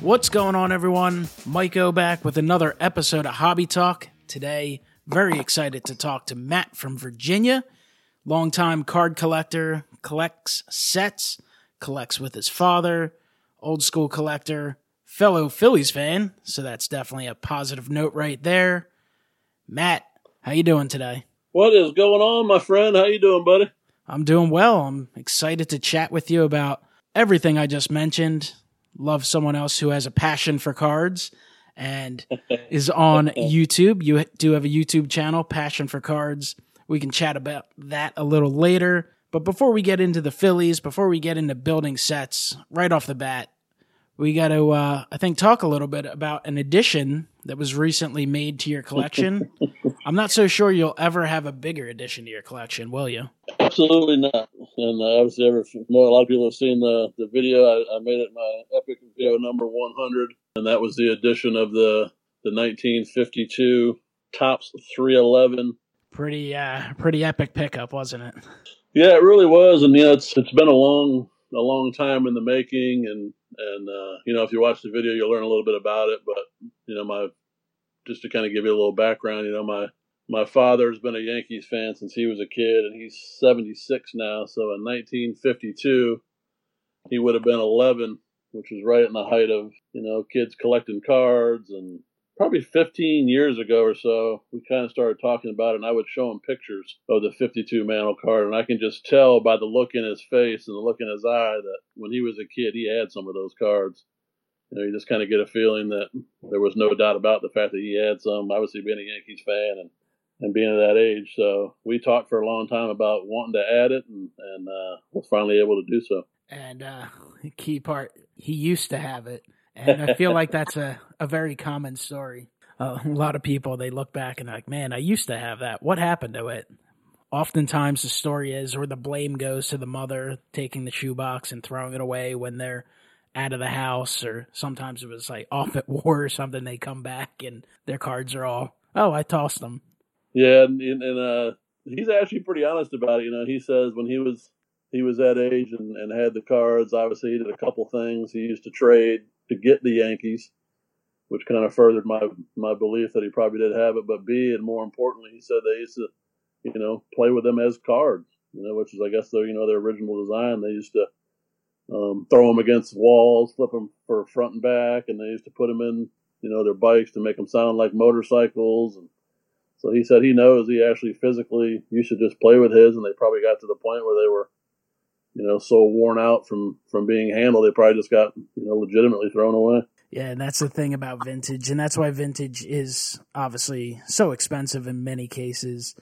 [0.00, 1.28] What's going on, everyone?
[1.44, 4.08] Miko back with another episode of Hobby Talk.
[4.26, 7.64] Today, very excited to talk to Matt from Virginia,
[8.24, 11.38] longtime card collector, collects sets,
[11.80, 13.12] collects with his father,
[13.60, 16.32] old school collector, fellow Phillies fan.
[16.44, 18.88] So that's definitely a positive note right there.
[19.68, 20.06] Matt,
[20.40, 21.26] how you doing today?
[21.52, 22.96] What is going on, my friend?
[22.96, 23.70] How you doing, buddy?
[24.08, 24.80] I'm doing well.
[24.80, 26.82] I'm excited to chat with you about
[27.14, 28.54] everything I just mentioned.
[28.98, 31.30] Love someone else who has a passion for cards
[31.76, 32.26] and
[32.70, 34.02] is on YouTube.
[34.02, 36.56] You do have a YouTube channel, Passion for Cards.
[36.86, 39.10] We can chat about that a little later.
[39.30, 43.06] But before we get into the Phillies, before we get into building sets, right off
[43.06, 43.48] the bat,
[44.16, 47.74] we got to, uh, I think, talk a little bit about an addition that was
[47.74, 49.50] recently made to your collection.
[50.06, 53.28] I'm not so sure you'll ever have a bigger addition to your collection, will you?
[53.58, 54.48] Absolutely not.
[54.76, 57.64] And uh, obviously, ever a lot of people have seen the the video.
[57.64, 61.72] I, I made it my epic video number 100, and that was the addition of
[61.72, 62.10] the
[62.44, 63.98] the 1952
[64.32, 65.76] Topps 311.
[66.12, 68.34] Pretty, uh, pretty epic pickup, wasn't it?
[68.94, 72.34] Yeah, it really was, and yeah, it's it's been a long a long time in
[72.34, 75.48] the making, and and uh, you know if you watch the video, you'll learn a
[75.48, 76.20] little bit about it.
[76.24, 77.28] But you know, my
[78.06, 79.86] just to kind of give you a little background, you know, my
[80.28, 84.46] my father's been a Yankees fan since he was a kid, and he's 76 now.
[84.46, 86.22] So in 1952,
[87.10, 88.18] he would have been 11,
[88.52, 92.00] which was right in the height of you know kids collecting cards and
[92.40, 95.90] probably 15 years ago or so, we kind of started talking about it, and I
[95.90, 99.58] would show him pictures of the 52 Mantle card, and I can just tell by
[99.58, 102.38] the look in his face and the look in his eye that when he was
[102.40, 104.06] a kid, he had some of those cards.
[104.70, 106.08] You know, you just kind of get a feeling that
[106.50, 108.50] there was no doubt about the fact that he had some.
[108.50, 109.90] Obviously, being a Yankees fan and
[110.40, 113.84] and being at that age, so we talked for a long time about wanting to
[113.84, 116.22] add it, and and uh, was finally able to do so.
[116.48, 117.04] And uh,
[117.58, 119.42] key part, he used to have it
[119.80, 122.48] and I feel like that's a, a very common story.
[122.78, 125.60] Uh, a lot of people, they look back and like, man, I used to have
[125.60, 125.82] that.
[125.82, 126.66] What happened to it?
[127.30, 131.62] Oftentimes the story is where the blame goes to the mother taking the shoebox and
[131.62, 132.86] throwing it away when they're
[133.34, 136.64] out of the house or sometimes it was like off at war or something.
[136.64, 139.82] They come back and their cards are all, oh, I tossed them.
[140.32, 140.64] Yeah.
[140.64, 141.52] And, and uh,
[141.84, 143.24] he's actually pretty honest about it.
[143.24, 144.50] You know, he says when he was,
[144.90, 148.32] he was that age and, and had the cards, obviously he did a couple things.
[148.32, 149.20] He used to trade
[149.50, 150.50] to get the Yankees,
[151.28, 152.20] which kind of furthered my
[152.56, 154.06] my belief that he probably did have it.
[154.06, 156.08] But B, and more importantly, he said they used to,
[156.64, 159.54] you know, play with them as cards, you know, which is I guess their you
[159.54, 160.60] know their original design.
[160.60, 161.06] They used to
[161.92, 165.50] um, throw them against walls, flip them for front and back, and they used to
[165.50, 166.08] put them in
[166.40, 168.96] you know their bikes to make them sound like motorcycles.
[168.96, 169.08] And
[169.78, 173.04] so he said he knows he actually physically used to just play with his, and
[173.04, 174.50] they probably got to the point where they were
[175.34, 178.74] you know, so worn out from from being handled, they probably just got you know
[178.74, 179.82] legitimately thrown away.
[180.10, 184.86] Yeah, and that's the thing about vintage, and that's why vintage is obviously so expensive
[184.86, 185.94] in many cases.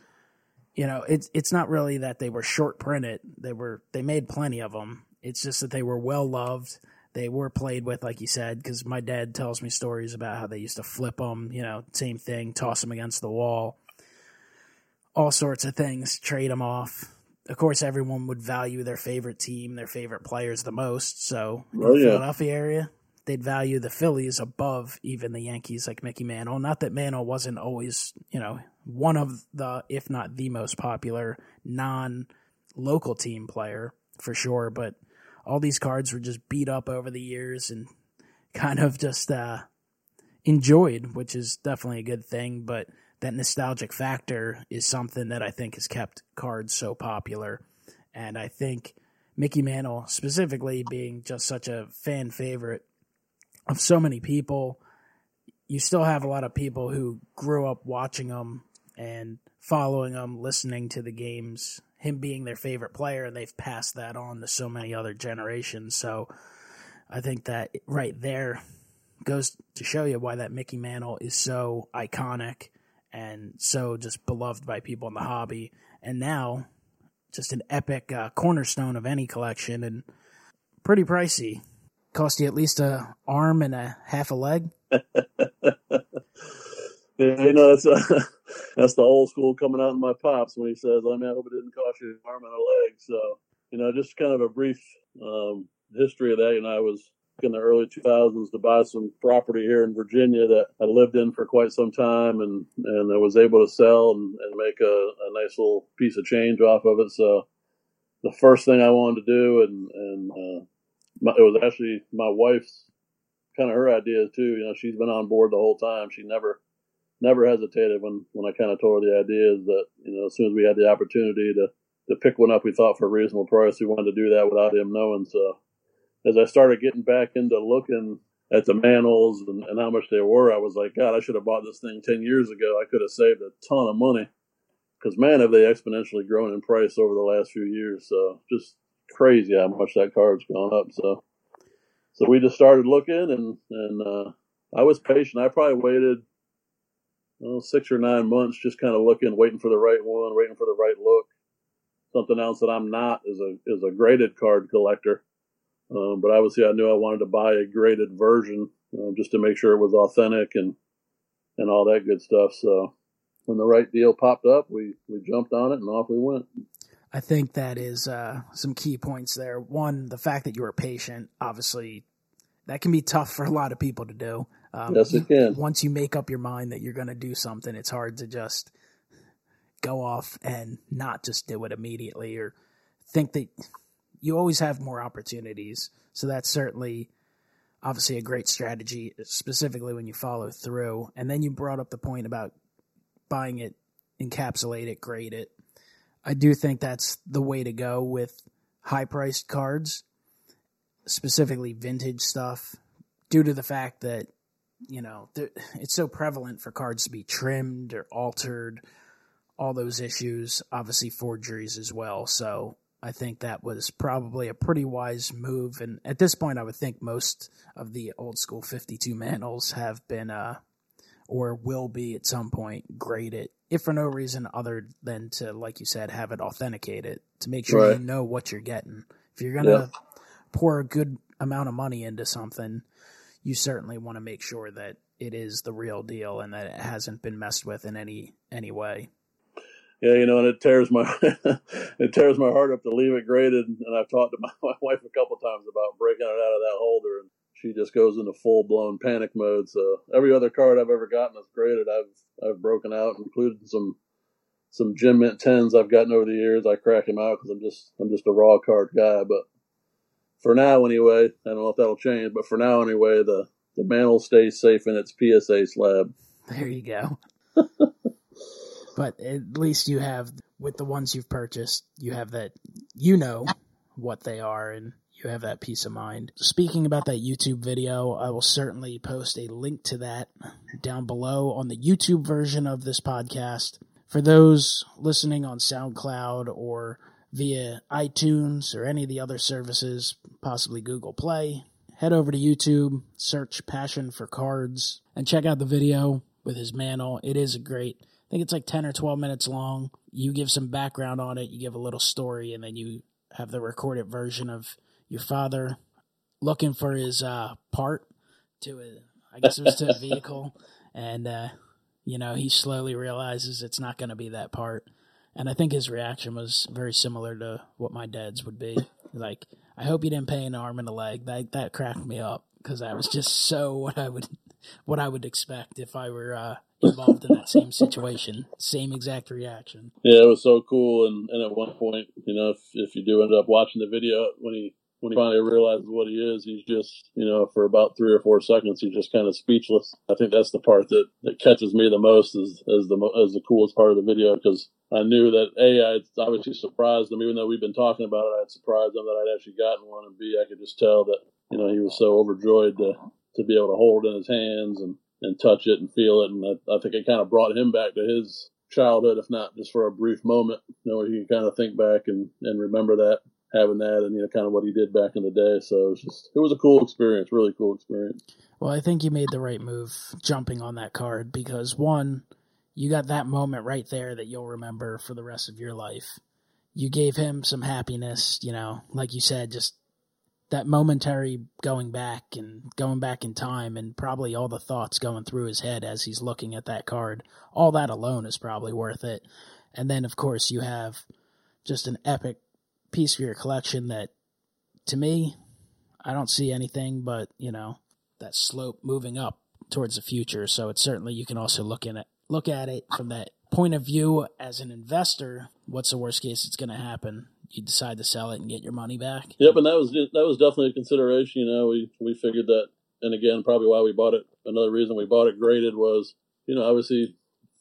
[0.75, 4.29] You know, it's it's not really that they were short printed; they were they made
[4.29, 5.05] plenty of them.
[5.23, 6.79] It's just that they were well loved.
[7.13, 10.47] They were played with, like you said, because my dad tells me stories about how
[10.47, 11.51] they used to flip them.
[11.53, 13.79] You know, same thing, toss them against the wall,
[15.15, 17.18] all sorts of things, trade them off
[17.49, 21.27] of course, everyone would value their favorite team, their favorite players the most.
[21.27, 22.11] So, in oh, the yeah.
[22.11, 22.91] Philadelphia area,
[23.25, 26.59] they'd value the Phillies above even the Yankees, like Mickey Mantle.
[26.59, 31.39] Not that Mantle wasn't always, you know, one of the, if not the most popular
[31.65, 32.27] non
[32.77, 34.95] local team player for sure, but
[35.47, 37.87] all these cards were just beat up over the years and
[38.53, 39.61] kind of just uh,
[40.45, 42.65] enjoyed, which is definitely a good thing.
[42.67, 42.89] But
[43.21, 47.61] that nostalgic factor is something that I think has kept cards so popular.
[48.15, 48.95] And I think
[49.37, 52.85] Mickey Mantle, specifically being just such a fan favorite
[53.69, 54.81] of so many people,
[55.69, 58.63] you still have a lot of people who grew up watching him
[58.97, 63.97] and following him, listening to the games, him being their favorite player, and they've passed
[63.97, 65.95] that on to so many other generations.
[65.95, 66.29] So
[67.11, 68.63] I think that right there
[69.25, 72.69] goes to show you why that Mickey Mantle is so iconic
[73.19, 75.73] and so just beloved by people in the hobby.
[76.03, 76.67] And now,
[77.35, 80.05] just an epic uh, cornerstone of any collection and
[80.85, 81.63] pretty pricey.
[82.13, 84.71] Cost you at least a arm and a half a leg.
[84.91, 85.03] yeah,
[87.19, 88.23] you know that's uh,
[88.77, 91.35] that's the old school coming out in my pops when he says, "I mean, I
[91.35, 93.39] hope it didn't cost you an arm and a leg." So,
[93.71, 94.81] you know, just kind of a brief
[95.21, 96.53] um, history of that.
[96.55, 97.11] You know, I was
[97.43, 101.33] in the early 2000s to buy some property here in Virginia that I lived in
[101.33, 104.85] for quite some time and, and I was able to sell and, and make a,
[104.85, 107.13] a nice little piece of change off of it.
[107.13, 107.47] So
[108.23, 110.65] the first thing I wanted to do, and, and uh,
[111.21, 112.85] my, it was actually my wife's
[113.57, 114.57] kind of her idea too.
[114.59, 116.09] You know, she's been on board the whole time.
[116.11, 116.61] She never
[117.21, 120.27] never hesitated when when I kind of told her the idea is that you know
[120.27, 121.69] as soon as we had the opportunity to
[122.09, 124.49] to pick one up we thought for a reasonable price, we wanted to do that
[124.51, 125.27] without him knowing.
[125.29, 125.59] So
[126.27, 128.19] as I started getting back into looking
[128.53, 131.35] at the Mantles and, and how much they were, I was like, God, I should
[131.35, 132.81] have bought this thing ten years ago.
[132.81, 134.29] I could have saved a ton of money.
[134.99, 138.09] Because man, have they exponentially grown in price over the last few years.
[138.09, 138.75] So just
[139.11, 140.87] crazy how much that card's gone up.
[140.91, 141.23] So
[142.15, 144.31] so we just started looking, and and uh,
[144.77, 145.45] I was patient.
[145.45, 146.19] I probably waited
[147.39, 150.57] well, six or nine months, just kind of looking, waiting for the right one, waiting
[150.57, 151.27] for the right look.
[152.13, 155.23] Something else that I'm not is a is a graded card collector.
[155.91, 159.39] Um, but obviously, I knew I wanted to buy a graded version uh, just to
[159.39, 160.75] make sure it was authentic and
[161.57, 162.53] and all that good stuff.
[162.55, 162.95] So
[163.47, 166.47] when the right deal popped up, we we jumped on it and off we went.
[167.13, 169.59] I think that is uh, some key points there.
[169.59, 172.05] One, the fact that you were patient, obviously,
[172.67, 174.47] that can be tough for a lot of people to do.
[174.75, 175.57] Um, yes, it can.
[175.57, 178.27] Once you make up your mind that you're going to do something, it's hard to
[178.27, 178.71] just
[179.81, 182.55] go off and not just do it immediately or
[183.09, 183.49] think that
[184.21, 185.91] you always have more opportunities.
[186.13, 187.11] So that's certainly
[187.83, 191.13] obviously a great strategy, specifically when you follow through.
[191.15, 192.53] And then you brought up the point about
[193.29, 193.75] buying it,
[194.21, 195.51] encapsulate it, grade it.
[196.25, 198.43] I do think that's the way to go with
[198.81, 200.03] high priced cards,
[201.07, 202.75] specifically vintage stuff,
[203.31, 204.27] due to the fact that,
[204.89, 205.29] you know,
[205.75, 208.81] it's so prevalent for cards to be trimmed or altered,
[209.59, 212.27] all those issues, obviously forgeries as well.
[212.27, 215.81] So I think that was probably a pretty wise move.
[215.81, 220.07] And at this point, I would think most of the old school 52 Mantles have
[220.09, 220.57] been, uh,
[221.29, 225.81] or will be at some point graded if for no reason other than to, like
[225.81, 227.99] you said, have it authenticated to make sure right.
[227.99, 229.05] you know what you're getting.
[229.35, 229.87] If you're gonna yeah.
[230.53, 232.83] pour a good amount of money into something,
[233.43, 236.81] you certainly want to make sure that it is the real deal and that it
[236.81, 239.11] hasn't been messed with in any any way.
[240.01, 241.13] Yeah, you know, and it tears my
[241.99, 243.67] it tears my heart up to leave it graded.
[243.67, 246.63] And I've talked to my, my wife a couple times about breaking it out of
[246.63, 249.69] that holder, and she just goes into full blown panic mode.
[249.69, 253.97] So every other card I've ever gotten that's graded, I've I've broken out, including some
[254.71, 256.67] some gem mint tens I've gotten over the years.
[256.67, 259.25] I crack them out because I'm just I'm just a raw card guy.
[259.25, 259.45] But
[260.41, 262.33] for now, anyway, I don't know if that'll change.
[262.33, 266.13] But for now, anyway, the the Mantle stays safe in its PSA slab.
[266.49, 267.19] There you go.
[268.99, 272.51] but at least you have with the ones you've purchased, you have that
[272.97, 273.47] you know
[273.95, 276.33] what they are and you have that peace of mind.
[276.35, 280.31] Speaking about that YouTube video, I will certainly post a link to that
[280.83, 283.79] down below on the YouTube version of this podcast.
[284.09, 286.99] For those listening on SoundCloud or
[287.33, 291.67] via iTunes or any of the other services, possibly Google Play,
[291.99, 296.75] head over to YouTube, search Passion for Cards, and check out the video with his
[296.75, 297.21] Mantle.
[297.23, 299.91] It is a great, I think it's like 10 or 12 minutes long.
[300.13, 303.51] You give some background on it, you give a little story, and then you have
[303.51, 304.77] the recorded version of
[305.09, 305.79] your father
[306.41, 308.07] looking for his uh, part
[308.61, 308.99] to a,
[309.35, 310.55] I guess it was to a vehicle,
[310.95, 311.49] and uh,
[312.05, 314.85] you know he slowly realizes it's not going to be that part,
[315.35, 318.77] and I think his reaction was very similar to what my dad's would be.
[319.15, 321.27] Like, I hope you didn't pay an arm and a leg.
[321.27, 324.29] That that cracked me up because that was just so what I would
[324.85, 328.47] what I would expect if I were uh, involved in that same situation.
[328.59, 329.93] Same exact reaction.
[330.03, 331.07] Yeah, it was so cool.
[331.07, 333.89] And, and at one point, you know, if, if you do end up watching the
[333.89, 337.65] video when he when he finally realizes what he is, he's just, you know, for
[337.65, 339.95] about three or four seconds, he's just kind of speechless.
[340.11, 343.33] I think that's the part that, that catches me the most is, as the, as
[343.33, 347.23] the coolest part of the video because I knew that A, I obviously surprised him,
[347.23, 349.87] even though we've been talking about it, I had surprised him that I'd actually gotten
[349.87, 350.05] one.
[350.07, 351.19] And B, I could just tell that,
[351.53, 352.95] you know, he was so overjoyed to,
[353.39, 356.23] to be able to hold it in his hands and, and touch it and feel
[356.23, 356.31] it.
[356.31, 359.57] And I, I think it kind of brought him back to his childhood, if not
[359.57, 362.29] just for a brief moment, you know, where he can kind of think back and,
[362.43, 363.21] and remember that
[363.53, 365.65] having that and you know kind of what he did back in the day.
[365.65, 368.23] So it was just it was a cool experience, really cool experience.
[368.61, 369.93] Well, I think you made the right move
[370.23, 372.25] jumping on that card because one,
[372.75, 376.19] you got that moment right there that you'll remember for the rest of your life.
[376.75, 379.75] You gave him some happiness, you know, like you said, just
[380.51, 385.25] that momentary going back and going back in time and probably all the thoughts going
[385.25, 387.23] through his head as he's looking at that card.
[387.53, 389.23] All that alone is probably worth it.
[389.75, 391.05] And then of course you have
[391.67, 392.39] just an epic
[392.93, 394.11] piece of your collection that,
[394.87, 395.37] to me,
[396.03, 397.81] I don't see anything but you know
[398.19, 399.39] that slope moving up
[399.71, 400.47] towards the future.
[400.47, 403.75] So it's certainly you can also look in it, look at it from that point
[403.75, 405.49] of view as an investor.
[405.67, 407.29] What's the worst case that's going to happen?
[407.51, 409.25] You decide to sell it and get your money back.
[409.39, 411.43] Yep, and that was that was definitely a consideration.
[411.43, 412.69] You know, we we figured that
[413.03, 414.25] and again, probably why we bought it.
[414.45, 416.15] Another reason we bought it graded was,
[416.47, 417.15] you know, obviously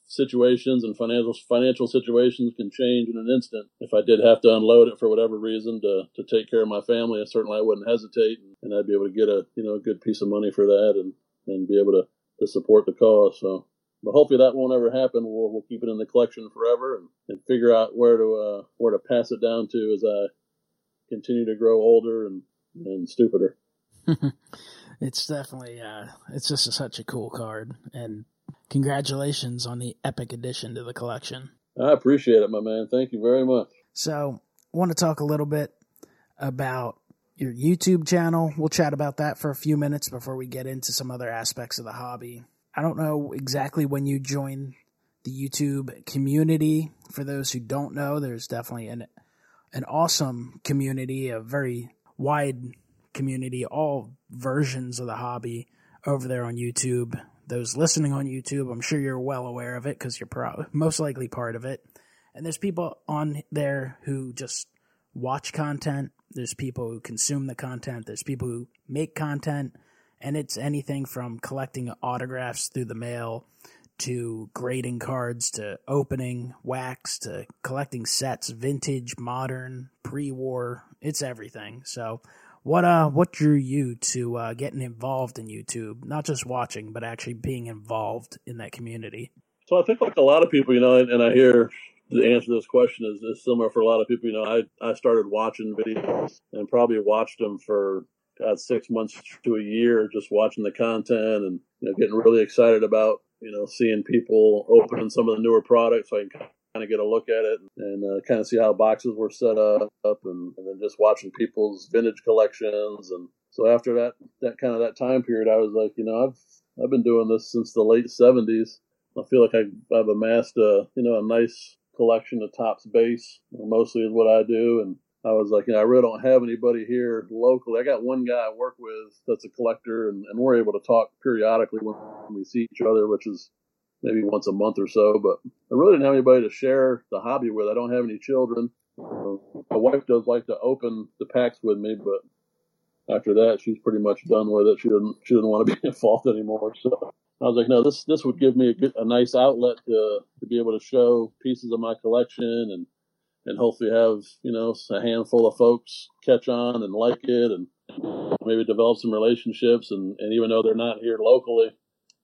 [0.10, 3.68] situations and financial financial situations can change in an instant.
[3.80, 6.70] If I did have to unload it for whatever reason to, to take care of
[6.70, 9.64] my family, I certainly I wouldn't hesitate, and I'd be able to get a you
[9.64, 11.14] know a good piece of money for that and
[11.48, 12.08] and be able to
[12.40, 13.40] to support the cause.
[13.40, 13.66] So,
[14.04, 15.24] but hopefully that won't ever happen.
[15.26, 18.68] We'll we'll keep it in the collection forever and, and figure out where to uh,
[18.78, 20.28] where to pass it down to as I
[21.10, 22.42] continue to grow older and
[22.76, 23.58] and stupider.
[25.02, 28.26] it's definitely uh, it's just a, such a cool card and
[28.70, 31.50] congratulations on the epic addition to the collection.
[31.82, 32.88] I appreciate it, my man.
[32.90, 33.68] Thank you very much.
[33.94, 34.42] So,
[34.74, 35.72] I want to talk a little bit
[36.40, 37.00] about
[37.36, 38.54] your YouTube channel.
[38.58, 41.78] We'll chat about that for a few minutes before we get into some other aspects
[41.78, 42.44] of the hobby.
[42.78, 44.76] I don't know exactly when you joined
[45.24, 46.92] the YouTube community.
[47.12, 49.08] For those who don't know, there's definitely an
[49.74, 52.62] an awesome community, a very wide
[53.14, 55.68] community, all versions of the hobby
[56.06, 59.98] over there on YouTube those listening on YouTube, I'm sure you're well aware of it
[59.98, 61.84] because you're pro- most likely part of it.
[62.36, 64.68] And there's people on there who just
[65.14, 66.12] watch content.
[66.32, 68.06] There's people who consume the content.
[68.06, 69.76] There's people who make content.
[70.20, 73.46] And it's anything from collecting autographs through the mail
[74.00, 80.84] to grading cards to opening wax to collecting sets, vintage, modern, pre war.
[81.02, 81.82] It's everything.
[81.86, 82.22] So
[82.64, 86.06] what uh what drew you to uh, getting involved in YouTube?
[86.06, 89.32] Not just watching, but actually being involved in that community.
[89.68, 91.70] So I think like a lot of people, you know, and, and I hear
[92.10, 94.30] the answer to this question is, is, similar for a lot of people.
[94.30, 98.06] You know, I I started watching videos and probably watched them for
[98.40, 102.42] God, six months to a year, just watching the content and you know, getting really
[102.42, 106.10] excited about you know seeing people opening some of the newer products.
[106.10, 108.58] So I can kind of get a look at it and uh, kind of see
[108.58, 109.90] how boxes were set up,
[110.26, 113.12] and, and then just watching people's vintage collections.
[113.12, 116.28] And so after that, that kind of that time period, I was like, you know,
[116.28, 118.80] I've I've been doing this since the late '70s.
[119.18, 123.40] I feel like I, I've amassed a you know a nice collection of Topps base.
[123.52, 124.96] Mostly is what I do, and
[125.28, 127.82] I was like, you know, I really don't have anybody here locally.
[127.82, 130.80] I got one guy I work with that's a collector, and, and we're able to
[130.88, 131.96] talk periodically when
[132.34, 133.50] we see each other, which is
[134.02, 135.20] maybe once a month or so.
[135.22, 137.68] But I really didn't have anybody to share the hobby with.
[137.68, 138.70] I don't have any children.
[138.98, 139.36] Uh,
[139.70, 144.00] my wife does like to open the packs with me, but after that, she's pretty
[144.00, 144.80] much done with it.
[144.80, 146.74] She doesn't she doesn't want to be involved anymore.
[146.80, 149.78] So I was like, no, this this would give me a, good, a nice outlet
[149.88, 152.88] to to be able to show pieces of my collection and
[153.48, 157.68] and hopefully have you know a handful of folks catch on and like it and
[158.46, 161.72] maybe develop some relationships and, and even though they're not here locally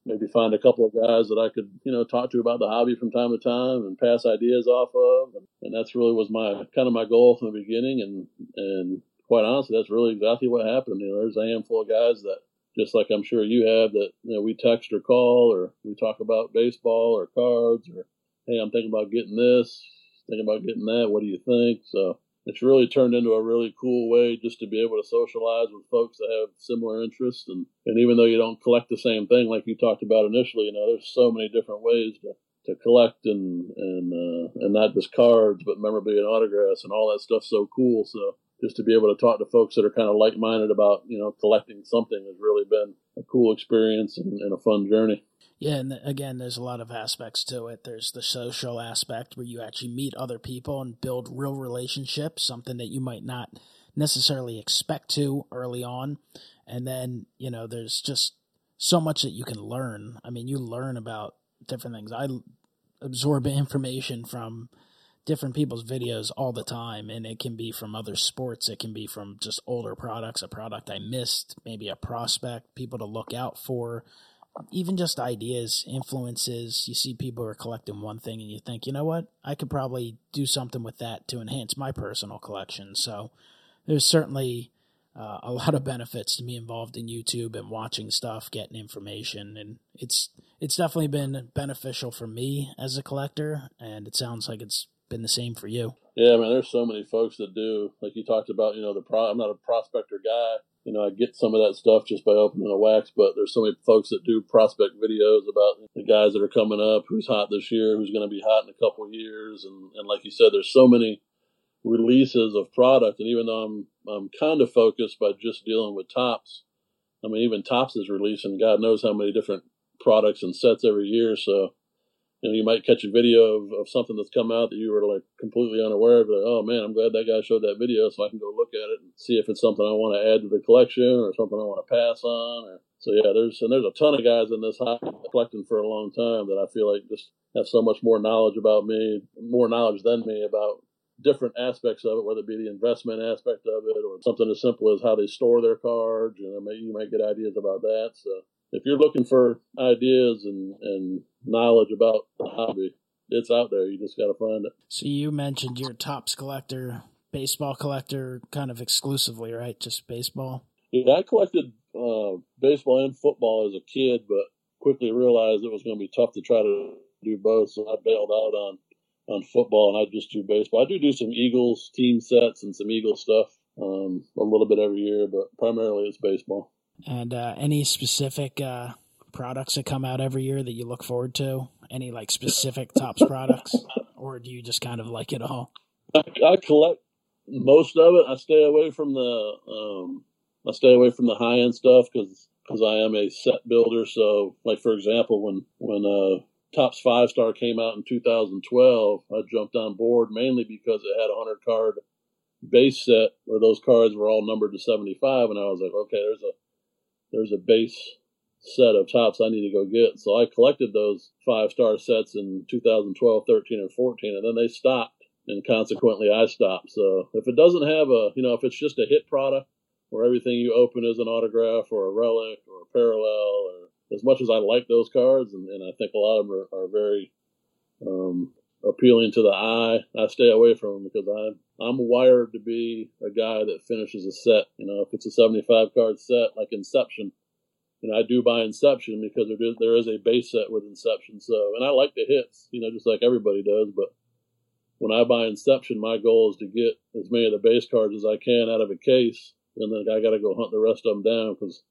[0.06, 2.68] maybe find a couple of guys that I could, you know, talk to about the
[2.68, 5.36] hobby from time to time and pass ideas off of.
[5.36, 8.02] And, and that's really was my kind of my goal from the beginning.
[8.02, 8.28] And,
[8.58, 11.00] and quite honestly, that's really exactly what happened.
[11.00, 12.40] You know, there's a handful of guys that
[12.78, 15.96] just like I'm sure you have that, you know, we text or call or we
[15.96, 18.06] talk about baseball or cards or,
[18.46, 19.82] Hey, I'm thinking about getting this,
[20.28, 21.10] thinking about getting that.
[21.10, 21.82] What do you think?
[21.86, 25.68] So it's really turned into a really cool way just to be able to socialize
[25.72, 29.28] with folks that have similar interests and, and even though you don't collect the same
[29.28, 32.34] thing like you talked about initially you know there's so many different ways to,
[32.66, 37.12] to collect and and uh, and not just cards but memorabilia and autographs and all
[37.12, 39.92] that stuff's so cool so just to be able to talk to folks that are
[39.92, 44.40] kind of like-minded about you know collecting something has really been a cool experience and,
[44.40, 45.24] and a fun journey
[45.64, 47.86] yeah, and again, there's a lot of aspects to it.
[47.86, 52.76] There's the social aspect where you actually meet other people and build real relationships, something
[52.78, 53.50] that you might not
[53.96, 56.18] necessarily expect to early on.
[56.68, 58.34] And then, you know, there's just
[58.78, 60.20] so much that you can learn.
[60.22, 62.12] I mean, you learn about different things.
[62.12, 62.28] I
[63.02, 64.68] absorb information from
[65.26, 68.94] different people's videos all the time and it can be from other sports it can
[68.94, 73.34] be from just older products a product i missed maybe a prospect people to look
[73.34, 74.04] out for
[74.72, 76.88] even just ideas, influences.
[76.88, 79.70] You see people are collecting one thing and you think, you know what, I could
[79.70, 82.96] probably do something with that to enhance my personal collection.
[82.96, 83.32] So
[83.88, 84.72] there's certainly
[85.16, 89.58] uh, a lot of benefits to be involved in YouTube and watching stuff, getting information,
[89.58, 94.62] and it's it's definitely been beneficial for me as a collector, and it sounds like
[94.62, 95.96] it's been the same for you.
[96.16, 97.92] Yeah, man, there's so many folks that do.
[98.02, 99.32] Like you talked about, you know, the pro.
[99.32, 102.34] I'm not a prospector guy, you know, I get some of that stuff just by
[102.34, 106.34] opening a wax, but there's so many folks that do prospect videos about the guys
[106.34, 108.84] that are coming up, who's hot this year, who's going to be hot in a
[108.84, 109.64] couple years.
[109.64, 111.22] And, and like you said, there's so many
[111.86, 113.20] releases of product.
[113.20, 116.64] And even though I'm, I'm kind of focused by just dealing with Topps,
[117.24, 119.64] I mean, even Topps is releasing God knows how many different
[120.02, 121.38] products and sets every year.
[121.38, 121.76] So,
[122.44, 124.92] you know, you might catch a video of, of something that's come out that you
[124.92, 126.28] were like completely unaware of.
[126.28, 128.76] Like, oh man, I'm glad that guy showed that video so I can go look
[128.76, 131.32] at it and see if it's something I want to add to the collection or
[131.40, 134.28] something I want to pass on or so yeah, there's and there's a ton of
[134.28, 137.68] guys in this hobby collecting for a long time that I feel like just have
[137.68, 140.84] so much more knowledge about me, more knowledge than me about
[141.24, 144.60] different aspects of it, whether it be the investment aspect of it or something as
[144.60, 146.36] simple as how they store their cards.
[146.40, 148.12] You know, you might get ideas about that.
[148.16, 152.96] So if you're looking for ideas and, and knowledge about the hobby,
[153.30, 153.86] it's out there.
[153.86, 154.74] You just got to find it.
[154.90, 159.80] So you mentioned your Topps collector, baseball collector, kind of exclusively, right?
[159.80, 160.66] Just baseball.
[160.92, 164.46] Yeah, I collected uh, baseball and football as a kid, but
[164.80, 167.96] quickly realized it was going to be tough to try to do both, so I
[168.04, 168.78] bailed out on
[169.28, 170.84] on football, and I just do baseball.
[170.84, 173.48] I do do some Eagles team sets and some Eagles stuff
[173.82, 176.72] um, a little bit every year, but primarily it's baseball.
[177.08, 178.90] And uh, any specific uh,
[179.34, 181.68] products that come out every year that you look forward to?
[181.92, 183.76] Any like specific Topps products,
[184.16, 185.72] or do you just kind of like it all?
[186.16, 187.02] I, I collect
[187.48, 188.26] most of it.
[188.30, 190.24] I stay away from the um,
[190.68, 194.06] I stay away from the high end stuff because because I am a set builder.
[194.06, 196.44] So, like for example, when when uh,
[196.76, 201.30] Topps Five Star came out in 2012, I jumped on board mainly because it had
[201.30, 201.96] a hundred card
[202.68, 206.18] base set where those cards were all numbered to 75, and I was like, okay,
[206.18, 206.54] there's a
[207.32, 207.98] there's a base
[208.64, 210.20] set of Topps I need to go get.
[210.20, 214.68] So I collected those five star sets in 2012, 13, and 14, and then they
[214.68, 216.92] stopped, and consequently I stopped.
[216.92, 219.68] So if it doesn't have a, you know, if it's just a hit product
[220.10, 224.24] where everything you open is an autograph or a relic or a parallel or as
[224.24, 226.84] much as I like those cards, and, and I think a lot of them are,
[226.84, 227.32] are very
[228.06, 228.54] um,
[228.88, 233.10] appealing to the eye, I stay away from them because I'm I'm wired to be
[233.22, 234.68] a guy that finishes a set.
[234.78, 237.32] You know, if it's a 75 card set like Inception,
[238.12, 241.40] know, I do buy Inception because there is there is a base set with Inception.
[241.40, 243.94] So, and I like the hits, you know, just like everybody does.
[243.96, 244.14] But
[245.00, 248.16] when I buy Inception, my goal is to get as many of the base cards
[248.16, 250.80] as I can out of a case, and then I got to go hunt the
[250.80, 251.84] rest of them down because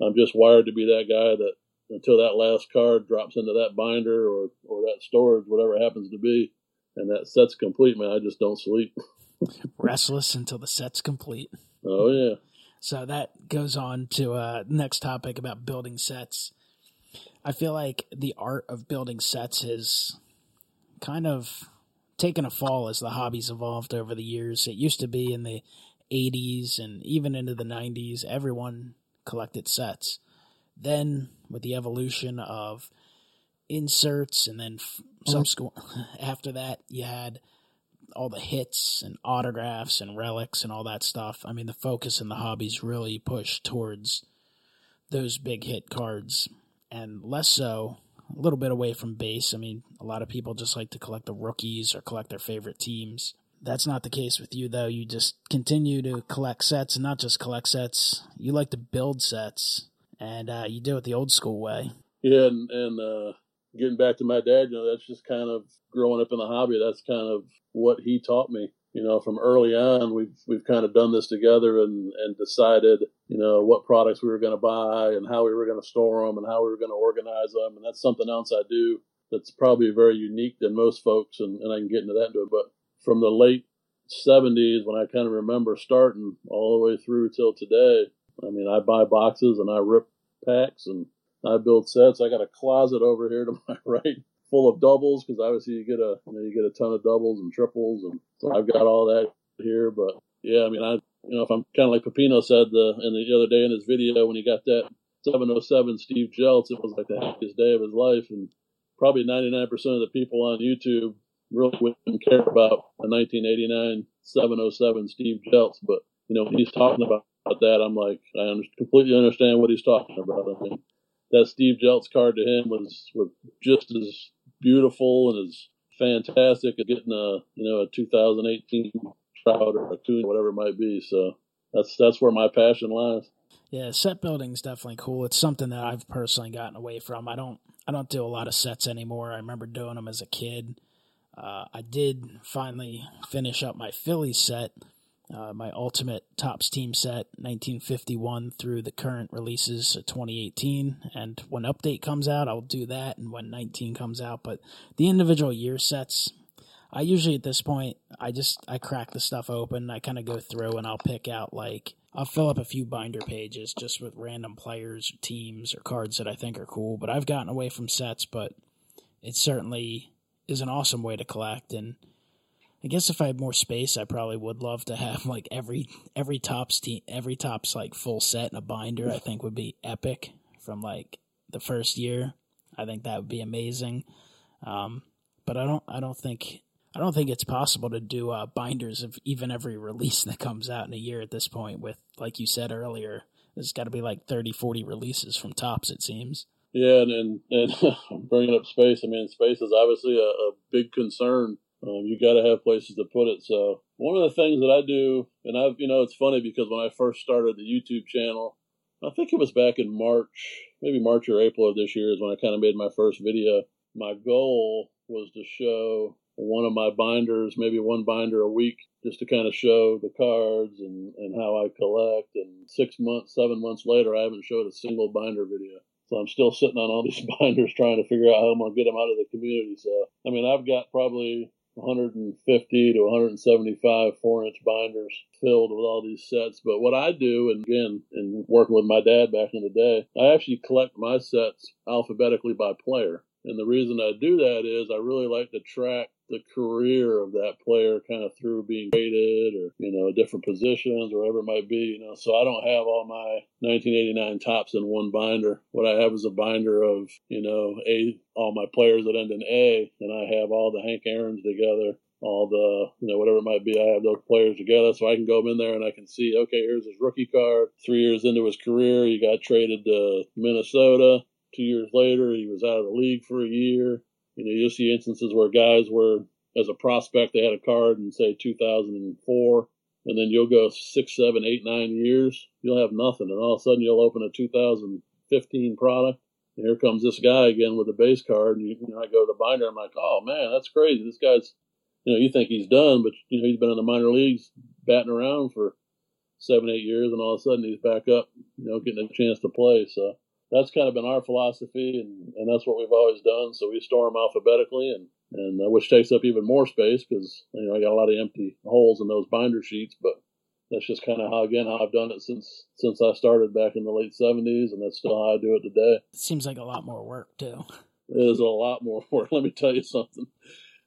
[0.00, 1.54] I'm just wired to be that guy that
[1.90, 6.10] until that last card drops into that binder or or that storage, whatever it happens
[6.10, 6.52] to be,
[6.96, 8.96] and that set's complete, man, I just don't sleep.
[9.78, 11.50] Restless until the set's complete.
[11.84, 12.36] Oh yeah.
[12.84, 16.52] So that goes on to uh next topic about building sets.
[17.42, 20.16] I feel like the art of building sets has
[21.00, 21.70] kind of
[22.18, 24.66] taken a fall as the hobby's evolved over the years.
[24.66, 25.62] It used to be in the
[26.12, 30.18] 80s and even into the 90s, everyone collected sets.
[30.76, 32.90] Then, with the evolution of
[33.66, 34.78] inserts, and then
[35.26, 35.72] some school
[36.20, 37.40] after that, you had
[38.14, 41.40] all the hits and autographs and relics and all that stuff.
[41.44, 44.24] I mean, the focus in the hobbies really pushed towards
[45.10, 46.48] those big hit cards,
[46.90, 47.98] and less so
[48.34, 49.54] a little bit away from base.
[49.54, 52.38] I mean, a lot of people just like to collect the rookies or collect their
[52.38, 53.34] favorite teams.
[53.62, 54.86] That's not the case with you, though.
[54.86, 58.22] You just continue to collect sets, and not just collect sets.
[58.36, 59.88] You like to build sets,
[60.20, 61.92] and uh, you do it the old school way.
[62.22, 63.32] Yeah, and, and uh,
[63.78, 66.46] getting back to my dad, you know, that's just kind of growing up in the
[66.46, 66.80] hobby.
[66.82, 68.70] That's kind of what he taught me.
[68.92, 73.00] You know, from early on, we've we've kind of done this together and and decided,
[73.26, 75.86] you know, what products we were going to buy and how we were going to
[75.86, 77.76] store them and how we were going to organize them.
[77.76, 79.00] And that's something else I do
[79.32, 81.40] that's probably very unique than most folks.
[81.40, 82.50] And, and I can get into that into it.
[82.50, 82.72] But
[83.04, 83.66] from the late
[84.26, 88.04] 70s, when I kind of remember starting all the way through till today,
[88.42, 90.06] I mean, I buy boxes and I rip
[90.46, 91.06] packs and
[91.44, 92.20] I build sets.
[92.20, 95.86] I got a closet over here to my right full of doubles because obviously you
[95.86, 98.70] get a you know you get a ton of doubles and triples and so I've
[98.70, 99.90] got all that here.
[99.90, 100.94] But yeah, I mean I
[101.26, 103.72] you know if I'm kind of like Pepino said the in the other day in
[103.72, 104.88] his video when he got that
[105.24, 108.48] 707 Steve Jeltz, it was like the happiest day of his life and
[108.98, 111.14] probably 99% of the people on YouTube
[111.50, 117.04] really wouldn't care about a 1989 707 Steve Jeltz, but you know when he's talking
[117.04, 117.24] about
[117.60, 120.46] that, I'm like I completely understand what he's talking about.
[120.46, 120.78] I mean
[121.30, 123.30] that Steve Jeltz card to him was was
[123.62, 124.30] just as
[124.64, 128.90] beautiful and as fantastic as getting a you know a 2018
[129.44, 131.00] trout or a Acuña, whatever it might be.
[131.08, 131.36] So
[131.72, 133.30] that's that's where my passion lies.
[133.70, 135.24] Yeah, set building is definitely cool.
[135.24, 137.28] It's something that I've personally gotten away from.
[137.28, 139.32] I don't I don't do a lot of sets anymore.
[139.32, 140.80] I remember doing them as a kid.
[141.36, 144.70] Uh, I did finally finish up my Philly set
[145.32, 151.62] uh, my ultimate Topps team set 1951 through the current releases of 2018 and when
[151.62, 153.18] update comes out i'll do that.
[153.18, 154.60] And when 19 comes out but
[154.96, 156.32] the individual year sets
[156.92, 159.90] i usually at this point i just i crack the stuff open.
[159.90, 162.84] I kind of go through and i'll pick out like i'll fill up a few
[162.84, 166.98] binder pages just with random players or teams or cards that i think are cool.
[166.98, 168.52] But i've gotten away from sets but
[169.22, 170.12] it certainly
[170.46, 171.72] is an awesome way to collect.
[171.72, 171.96] And
[172.84, 175.88] I guess if I had more space, I probably would love to have like every
[176.14, 179.10] every Topps team, every Topps like full set in a binder.
[179.10, 181.18] I think would be epic from like
[181.50, 182.34] the first year.
[182.76, 184.04] I think that would be amazing.
[184.62, 185.02] Um,
[185.46, 186.62] but I don't I don't think
[186.94, 190.68] I don't think it's possible to do uh, binders of even every release that comes
[190.68, 191.80] out in a year at this point.
[191.80, 193.22] With like you said earlier,
[193.54, 195.90] there's got to be like 30, 40 releases from Topps.
[195.90, 196.46] It seems.
[196.74, 199.00] Yeah, and and, and bringing up space.
[199.04, 201.56] I mean, space is obviously a, a big concern.
[201.84, 203.42] Um, you got to have places to put it.
[203.44, 206.66] So one of the things that I do, and I've you know, it's funny because
[206.70, 208.56] when I first started the YouTube channel,
[209.04, 212.20] I think it was back in March, maybe March or April of this year is
[212.20, 213.62] when I kind of made my first video.
[213.94, 219.18] My goal was to show one of my binders, maybe one binder a week, just
[219.18, 222.34] to kind of show the cards and, and how I collect.
[222.34, 225.78] And six months, seven months later, I haven't showed a single binder video.
[226.06, 228.72] So I'm still sitting on all these binders trying to figure out how I'm going
[228.72, 229.76] to get them out of the community.
[229.76, 229.92] So,
[230.26, 236.26] I mean, I've got probably 150 to 175 four inch binders filled with all these
[236.28, 236.60] sets.
[236.64, 240.06] But what I do, and again, in working with my dad back in the day,
[240.20, 243.24] I actually collect my sets alphabetically by player.
[243.44, 247.32] And the reason I do that is I really like to track the career of
[247.32, 251.44] that player kind of through being traded or, you know, different positions or whatever it
[251.44, 252.14] might be, you know.
[252.14, 255.60] So I don't have all my 1989 Topps in one binder.
[255.72, 259.30] What I have is a binder of, you know, A, all my players that end
[259.30, 263.36] in A, and I have all the Hank Aaron's together all the you know whatever
[263.36, 263.78] it might be.
[263.78, 266.34] I have those players together, so I can go in there and I can see
[266.34, 267.68] okay, here's his rookie card.
[267.84, 271.20] Three years into his career, he got traded to Minnesota.
[271.54, 274.02] Two years later, he was out of the league for a year.
[274.36, 276.24] You know, you'll see instances where guys were,
[276.56, 279.68] as a prospect, they had a card in, say, 2004,
[280.06, 283.30] and then you'll go six, seven, eight, nine years, you'll have nothing.
[283.30, 286.20] And all of a sudden, you'll open a 2015 product.
[286.56, 288.58] And here comes this guy again with a base card.
[288.58, 291.04] And you, you know, I go to the binder, I'm like, oh, man, that's crazy.
[291.04, 291.54] This guy's,
[292.04, 294.50] you know, you think he's done, but, you know, he's been in the minor leagues
[294.86, 295.74] batting around for
[296.38, 299.14] seven, eight years, and all of a sudden he's back up, you know, getting a
[299.14, 299.86] chance to play.
[299.88, 300.14] So,
[300.54, 303.52] that's kind of been our philosophy, and, and that's what we've always done.
[303.52, 307.44] So we store them alphabetically, and and uh, which takes up even more space because
[307.52, 309.96] you know I got a lot of empty holes in those binder sheets.
[310.00, 310.14] But
[310.70, 313.72] that's just kind of how again how I've done it since since I started back
[313.74, 316.00] in the late '70s, and that's still how I do it today.
[316.12, 317.64] It seems like a lot more work too.
[318.08, 319.28] It is a lot more work.
[319.32, 320.26] Let me tell you something.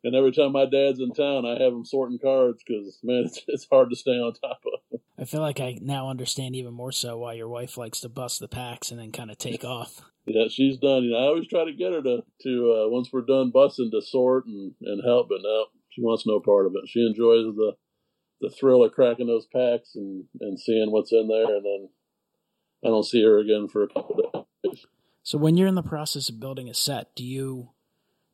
[0.04, 3.42] And every time my dad's in town, I have him sorting cards because man, it's,
[3.48, 5.00] it's hard to stay on top of.
[5.20, 8.40] I feel like I now understand even more so why your wife likes to bust
[8.40, 10.02] the packs and then kind of take off.
[10.26, 11.04] Yeah, she's done.
[11.04, 13.92] You know, I always try to get her to to uh, once we're done busting
[13.92, 16.88] to sort and and help, but no, she wants no part of it.
[16.88, 17.74] She enjoys the
[18.42, 21.90] the thrill of cracking those packs and and seeing what's in there, and then
[22.86, 24.86] I don't see her again for a couple days.
[25.24, 27.70] So when you're in the process of building a set, do you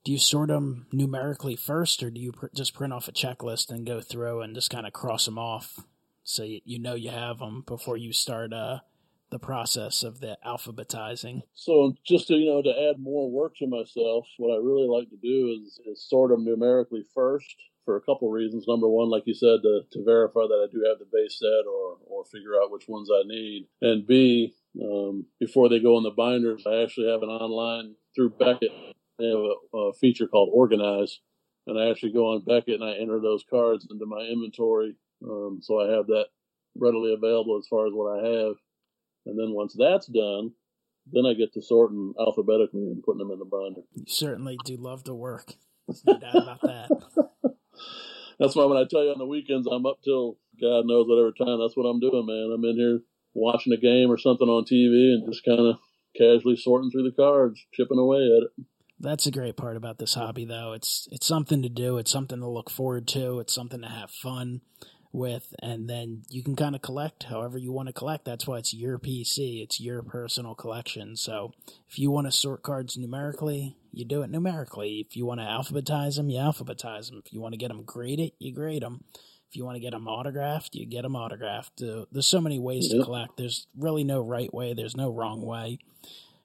[0.03, 3.69] do you sort them numerically first, or do you pr- just print off a checklist
[3.69, 5.79] and go through and just kind of cross them off
[6.23, 8.79] so you, you know you have them before you start uh,
[9.29, 11.41] the process of the alphabetizing?
[11.53, 15.09] So just to you know to add more work to myself, what I really like
[15.09, 18.65] to do is, is sort them numerically first for a couple reasons.
[18.67, 21.65] Number one, like you said, to, to verify that I do have the base set
[21.65, 26.03] or or figure out which ones I need, and B, um, before they go in
[26.03, 28.71] the binders, I actually have an online through Beckett
[29.23, 29.39] they have
[29.73, 31.19] a, a feature called Organize,
[31.67, 35.59] and I actually go on Beckett and I enter those cards into my inventory, um,
[35.61, 36.25] so I have that
[36.75, 38.55] readily available as far as what I have.
[39.25, 40.51] And then once that's done,
[41.11, 43.81] then I get to sorting alphabetically and putting them in the binder.
[43.93, 45.53] You certainly do love to work.
[45.87, 46.89] There's no doubt about that.
[48.39, 51.31] that's why when I tell you on the weekends I'm up till God knows whatever
[51.31, 51.59] time.
[51.59, 52.51] That's what I'm doing, man.
[52.53, 52.99] I'm in here
[53.33, 55.77] watching a game or something on TV and just kind of
[56.15, 58.65] casually sorting through the cards, chipping away at it.
[58.99, 60.73] That's a great part about this hobby, though.
[60.73, 61.97] It's it's something to do.
[61.97, 63.39] It's something to look forward to.
[63.39, 64.61] It's something to have fun
[65.13, 68.25] with, and then you can kind of collect however you want to collect.
[68.25, 69.61] That's why it's your PC.
[69.63, 71.15] It's your personal collection.
[71.15, 71.51] So
[71.89, 75.05] if you want to sort cards numerically, you do it numerically.
[75.07, 77.21] If you want to alphabetize them, you alphabetize them.
[77.23, 79.03] If you want to get them graded, you grade them.
[79.49, 81.79] If you want to get them autographed, you get them autographed.
[81.83, 82.99] Uh, there's so many ways yep.
[82.99, 83.37] to collect.
[83.37, 84.73] There's really no right way.
[84.73, 85.77] There's no wrong way.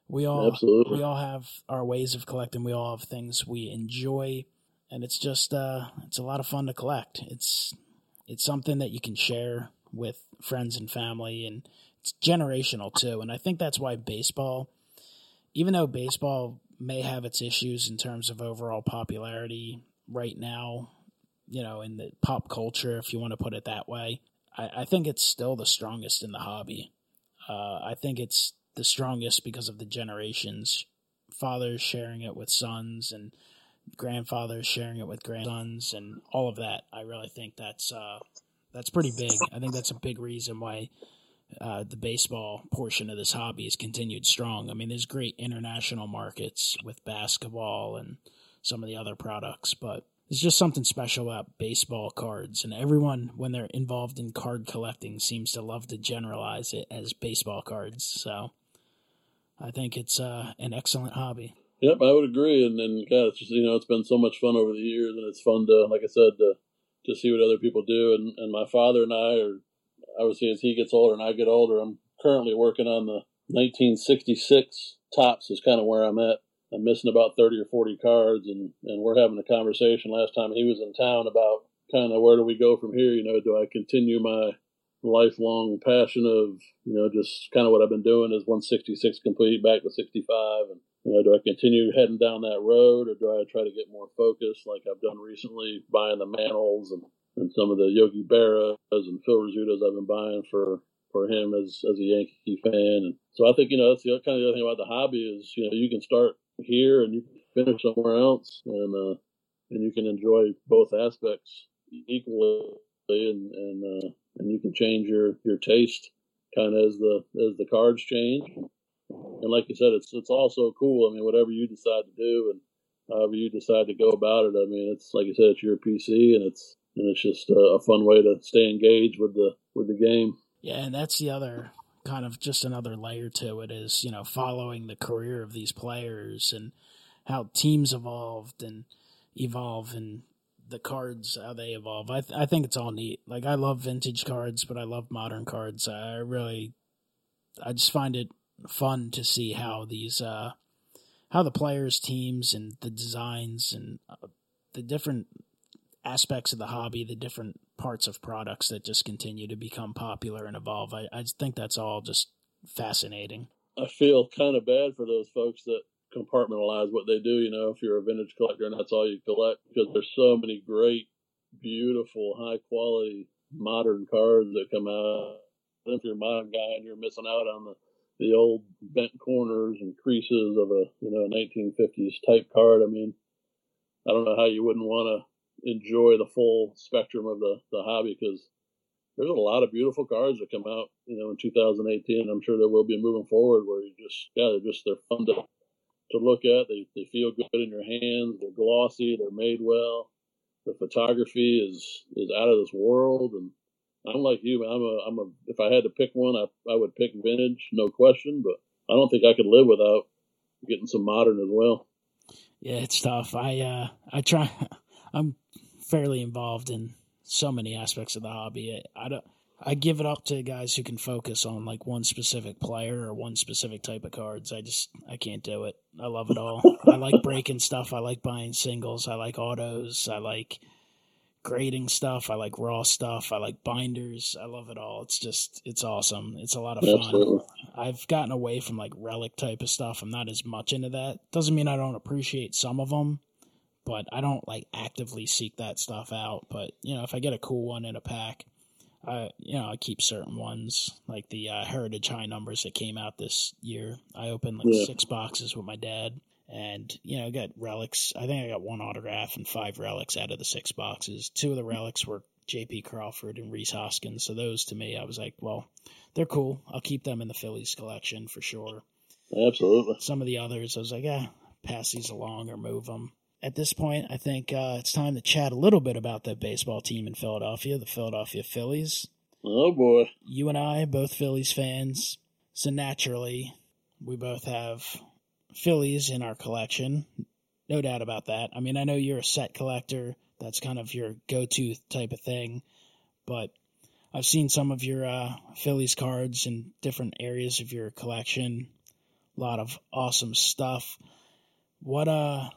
[0.09, 0.97] We all Absolutely.
[0.97, 2.63] we all have our ways of collecting.
[2.63, 4.45] We all have things we enjoy,
[4.89, 7.21] and it's just uh, it's a lot of fun to collect.
[7.27, 7.75] It's
[8.27, 11.67] it's something that you can share with friends and family, and
[12.01, 13.21] it's generational too.
[13.21, 14.71] And I think that's why baseball,
[15.53, 19.79] even though baseball may have its issues in terms of overall popularity
[20.11, 20.89] right now,
[21.47, 24.21] you know, in the pop culture, if you want to put it that way,
[24.57, 26.93] I, I think it's still the strongest in the hobby.
[27.47, 30.85] Uh, I think it's the strongest because of the generations,
[31.37, 33.33] fathers sharing it with sons, and
[33.97, 36.83] grandfathers sharing it with grandsons and all of that.
[36.93, 38.19] I really think that's uh,
[38.73, 39.33] that's pretty big.
[39.51, 40.89] I think that's a big reason why
[41.59, 44.69] uh, the baseball portion of this hobby has continued strong.
[44.69, 48.15] I mean, there's great international markets with basketball and
[48.61, 53.31] some of the other products, but there's just something special about baseball cards, and everyone,
[53.35, 58.03] when they're involved in card collecting, seems to love to generalize it as baseball cards.
[58.03, 58.51] So,
[59.61, 61.55] I think it's uh, an excellent hobby.
[61.81, 62.65] Yep, I would agree.
[62.65, 65.15] And then, God, it's just you know, it's been so much fun over the years,
[65.15, 66.53] and it's fun to, like I said, to
[67.05, 68.15] to see what other people do.
[68.15, 69.59] And and my father and I are
[70.19, 74.97] obviously as he gets older and I get older, I'm currently working on the 1966
[75.15, 76.37] Topps is kind of where I'm at.
[76.71, 80.51] I'm missing about 30 or 40 cards, and and we're having a conversation last time
[80.51, 83.11] he was in town about kind of where do we go from here?
[83.11, 84.51] You know, do I continue my
[85.03, 89.63] lifelong passion of you know just kind of what I've been doing is 166 complete
[89.63, 93.31] back to 65 and you know do I continue heading down that road or do
[93.31, 97.03] I try to get more focused like I've done recently buying the Mantles and
[97.37, 101.53] and some of the Yogi Berras and Phil Rizzuto's I've been buying for for him
[101.53, 102.73] as as a Yankee fan.
[102.73, 104.89] And so I think you know that's the kind of the other thing about the
[104.89, 108.93] hobby is you know you can start here and you can finish somewhere else and
[108.93, 109.15] uh
[109.71, 112.75] and you can enjoy both aspects equally
[113.09, 116.09] and and uh, and you can change your your taste
[116.55, 118.49] kind of as the as the cards change.
[119.09, 121.09] And like you said, it's it's also cool.
[121.09, 122.61] I mean, whatever you decide to do and
[123.11, 125.77] however you decide to go about it, I mean, it's like I said, it's your
[125.77, 129.51] PC, and it's and it's just a, a fun way to stay engaged with the
[129.75, 130.37] with the game.
[130.61, 131.71] Yeah, and that's the other
[132.05, 135.71] kind of just another layer to it is you know following the career of these
[135.71, 136.71] players and
[137.25, 138.85] how teams evolved and
[139.35, 140.23] evolve and
[140.69, 142.09] the cards how they evolve.
[142.09, 143.21] I th- I think it's all neat.
[143.27, 145.87] Like I love vintage cards, but I love modern cards.
[145.87, 146.73] I really,
[147.63, 148.29] I just find it
[148.67, 150.51] fun to see how these uh
[151.31, 154.27] how the players, teams, and the designs and uh,
[154.73, 155.27] the different
[156.03, 160.45] aspects of the hobby, the different parts of products that just continue to become popular
[160.45, 160.93] and evolve.
[160.93, 162.29] I I think that's all just
[162.67, 163.47] fascinating.
[163.77, 165.81] I feel kind of bad for those folks that
[166.15, 167.39] compartmentalize what they do.
[167.39, 170.37] You know, if you're a vintage collector and that's all you collect, because there's so
[170.37, 171.07] many great,
[171.61, 175.37] beautiful, high quality modern cards that come out.
[175.85, 177.73] If you're a modern guy and you're missing out on the
[178.19, 183.13] the old bent corners and creases of a you know 1950s type card, I mean,
[184.07, 187.81] I don't know how you wouldn't want to enjoy the full spectrum of the the
[187.81, 188.47] hobby because
[189.19, 192.29] there's a lot of beautiful cards that come out, you know, in 2018.
[192.29, 195.25] I'm sure there will be moving forward where you just, yeah, they're just, they're fun
[195.25, 195.43] to
[196.11, 196.67] to look at.
[196.69, 198.39] They they feel good in your hands.
[198.41, 199.17] They're glossy.
[199.19, 200.11] They're made well.
[200.65, 203.33] The photography is is out of this world.
[203.33, 203.51] And
[204.07, 204.65] I'm like you.
[204.65, 205.31] I'm a I'm a.
[205.47, 208.43] If I had to pick one, I I would pick vintage, no question.
[208.43, 208.57] But
[208.93, 210.07] I don't think I could live without
[210.67, 211.87] getting some modern as well.
[212.61, 213.35] Yeah, it's tough.
[213.35, 214.51] I uh I try.
[215.13, 215.35] I'm
[215.81, 218.83] fairly involved in so many aspects of the hobby.
[218.95, 219.25] I, I don't.
[219.61, 223.13] I give it up to guys who can focus on like one specific player or
[223.13, 224.53] one specific type of cards.
[224.53, 225.75] I just I can't do it.
[225.99, 226.61] I love it all.
[226.85, 227.91] I like breaking stuff.
[227.91, 229.07] I like buying singles.
[229.07, 230.07] I like autos.
[230.07, 230.59] I like
[231.43, 232.29] grading stuff.
[232.29, 233.33] I like raw stuff.
[233.33, 234.37] I like binders.
[234.39, 235.01] I love it all.
[235.03, 236.35] It's just it's awesome.
[236.37, 236.99] It's a lot of fun.
[236.99, 237.45] Absolutely.
[237.75, 240.01] I've gotten away from like relic type of stuff.
[240.01, 241.19] I'm not as much into that.
[241.31, 243.19] Doesn't mean I don't appreciate some of them,
[243.85, 246.47] but I don't like actively seek that stuff out.
[246.49, 248.45] But you know, if I get a cool one in a pack
[249.07, 252.97] I you know I keep certain ones like the uh, Heritage High numbers that came
[252.97, 253.97] out this year.
[254.15, 254.85] I opened like yeah.
[254.85, 258.13] six boxes with my dad, and you know I got relics.
[258.15, 261.29] I think I got one autograph and five relics out of the six boxes.
[261.29, 262.81] Two of the relics were J.P.
[262.81, 264.25] Crawford and Rhys Hoskins.
[264.25, 265.69] So those to me, I was like, well,
[266.15, 266.61] they're cool.
[266.67, 268.83] I'll keep them in the Phillies collection for sure.
[269.31, 269.97] Absolutely.
[269.99, 271.27] Some of the others, I was like, yeah,
[271.63, 275.21] pass these along or move them at this point, I think uh, it's time to
[275.21, 279.07] chat a little bit about the baseball team in Philadelphia, the Philadelphia Phillies.
[279.43, 280.09] Oh boy!
[280.25, 282.17] You and I, both Phillies fans,
[282.53, 283.53] so naturally,
[284.03, 284.83] we both have
[285.55, 287.05] Phillies in our collection.
[287.69, 288.49] No doubt about that.
[288.53, 290.15] I mean, I know you're a set collector.
[290.39, 292.63] That's kind of your go-to type of thing,
[293.25, 293.51] but
[294.13, 298.67] I've seen some of your uh, Phillies cards in different areas of your collection.
[299.37, 300.97] A lot of awesome stuff.
[301.81, 302.49] What uh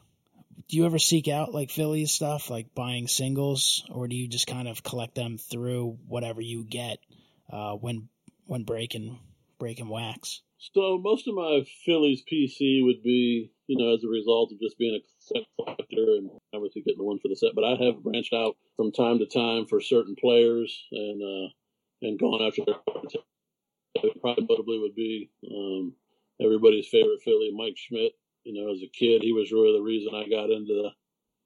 [0.68, 4.46] do you ever seek out like Phillies stuff, like buying singles, or do you just
[4.46, 6.98] kind of collect them through whatever you get
[7.50, 8.08] uh, when
[8.46, 9.18] when breaking
[9.58, 10.42] breaking wax?
[10.74, 14.78] So most of my Phillies PC would be, you know, as a result of just
[14.78, 17.54] being a set collector and obviously getting the one for the set.
[17.54, 21.48] But I have branched out from time to time for certain players and uh,
[22.02, 22.76] and gone after their
[24.20, 25.94] probably notably would be um,
[26.40, 28.12] everybody's favorite Philly, Mike Schmidt
[28.44, 30.90] you know, as a kid, he was really the reason I got into the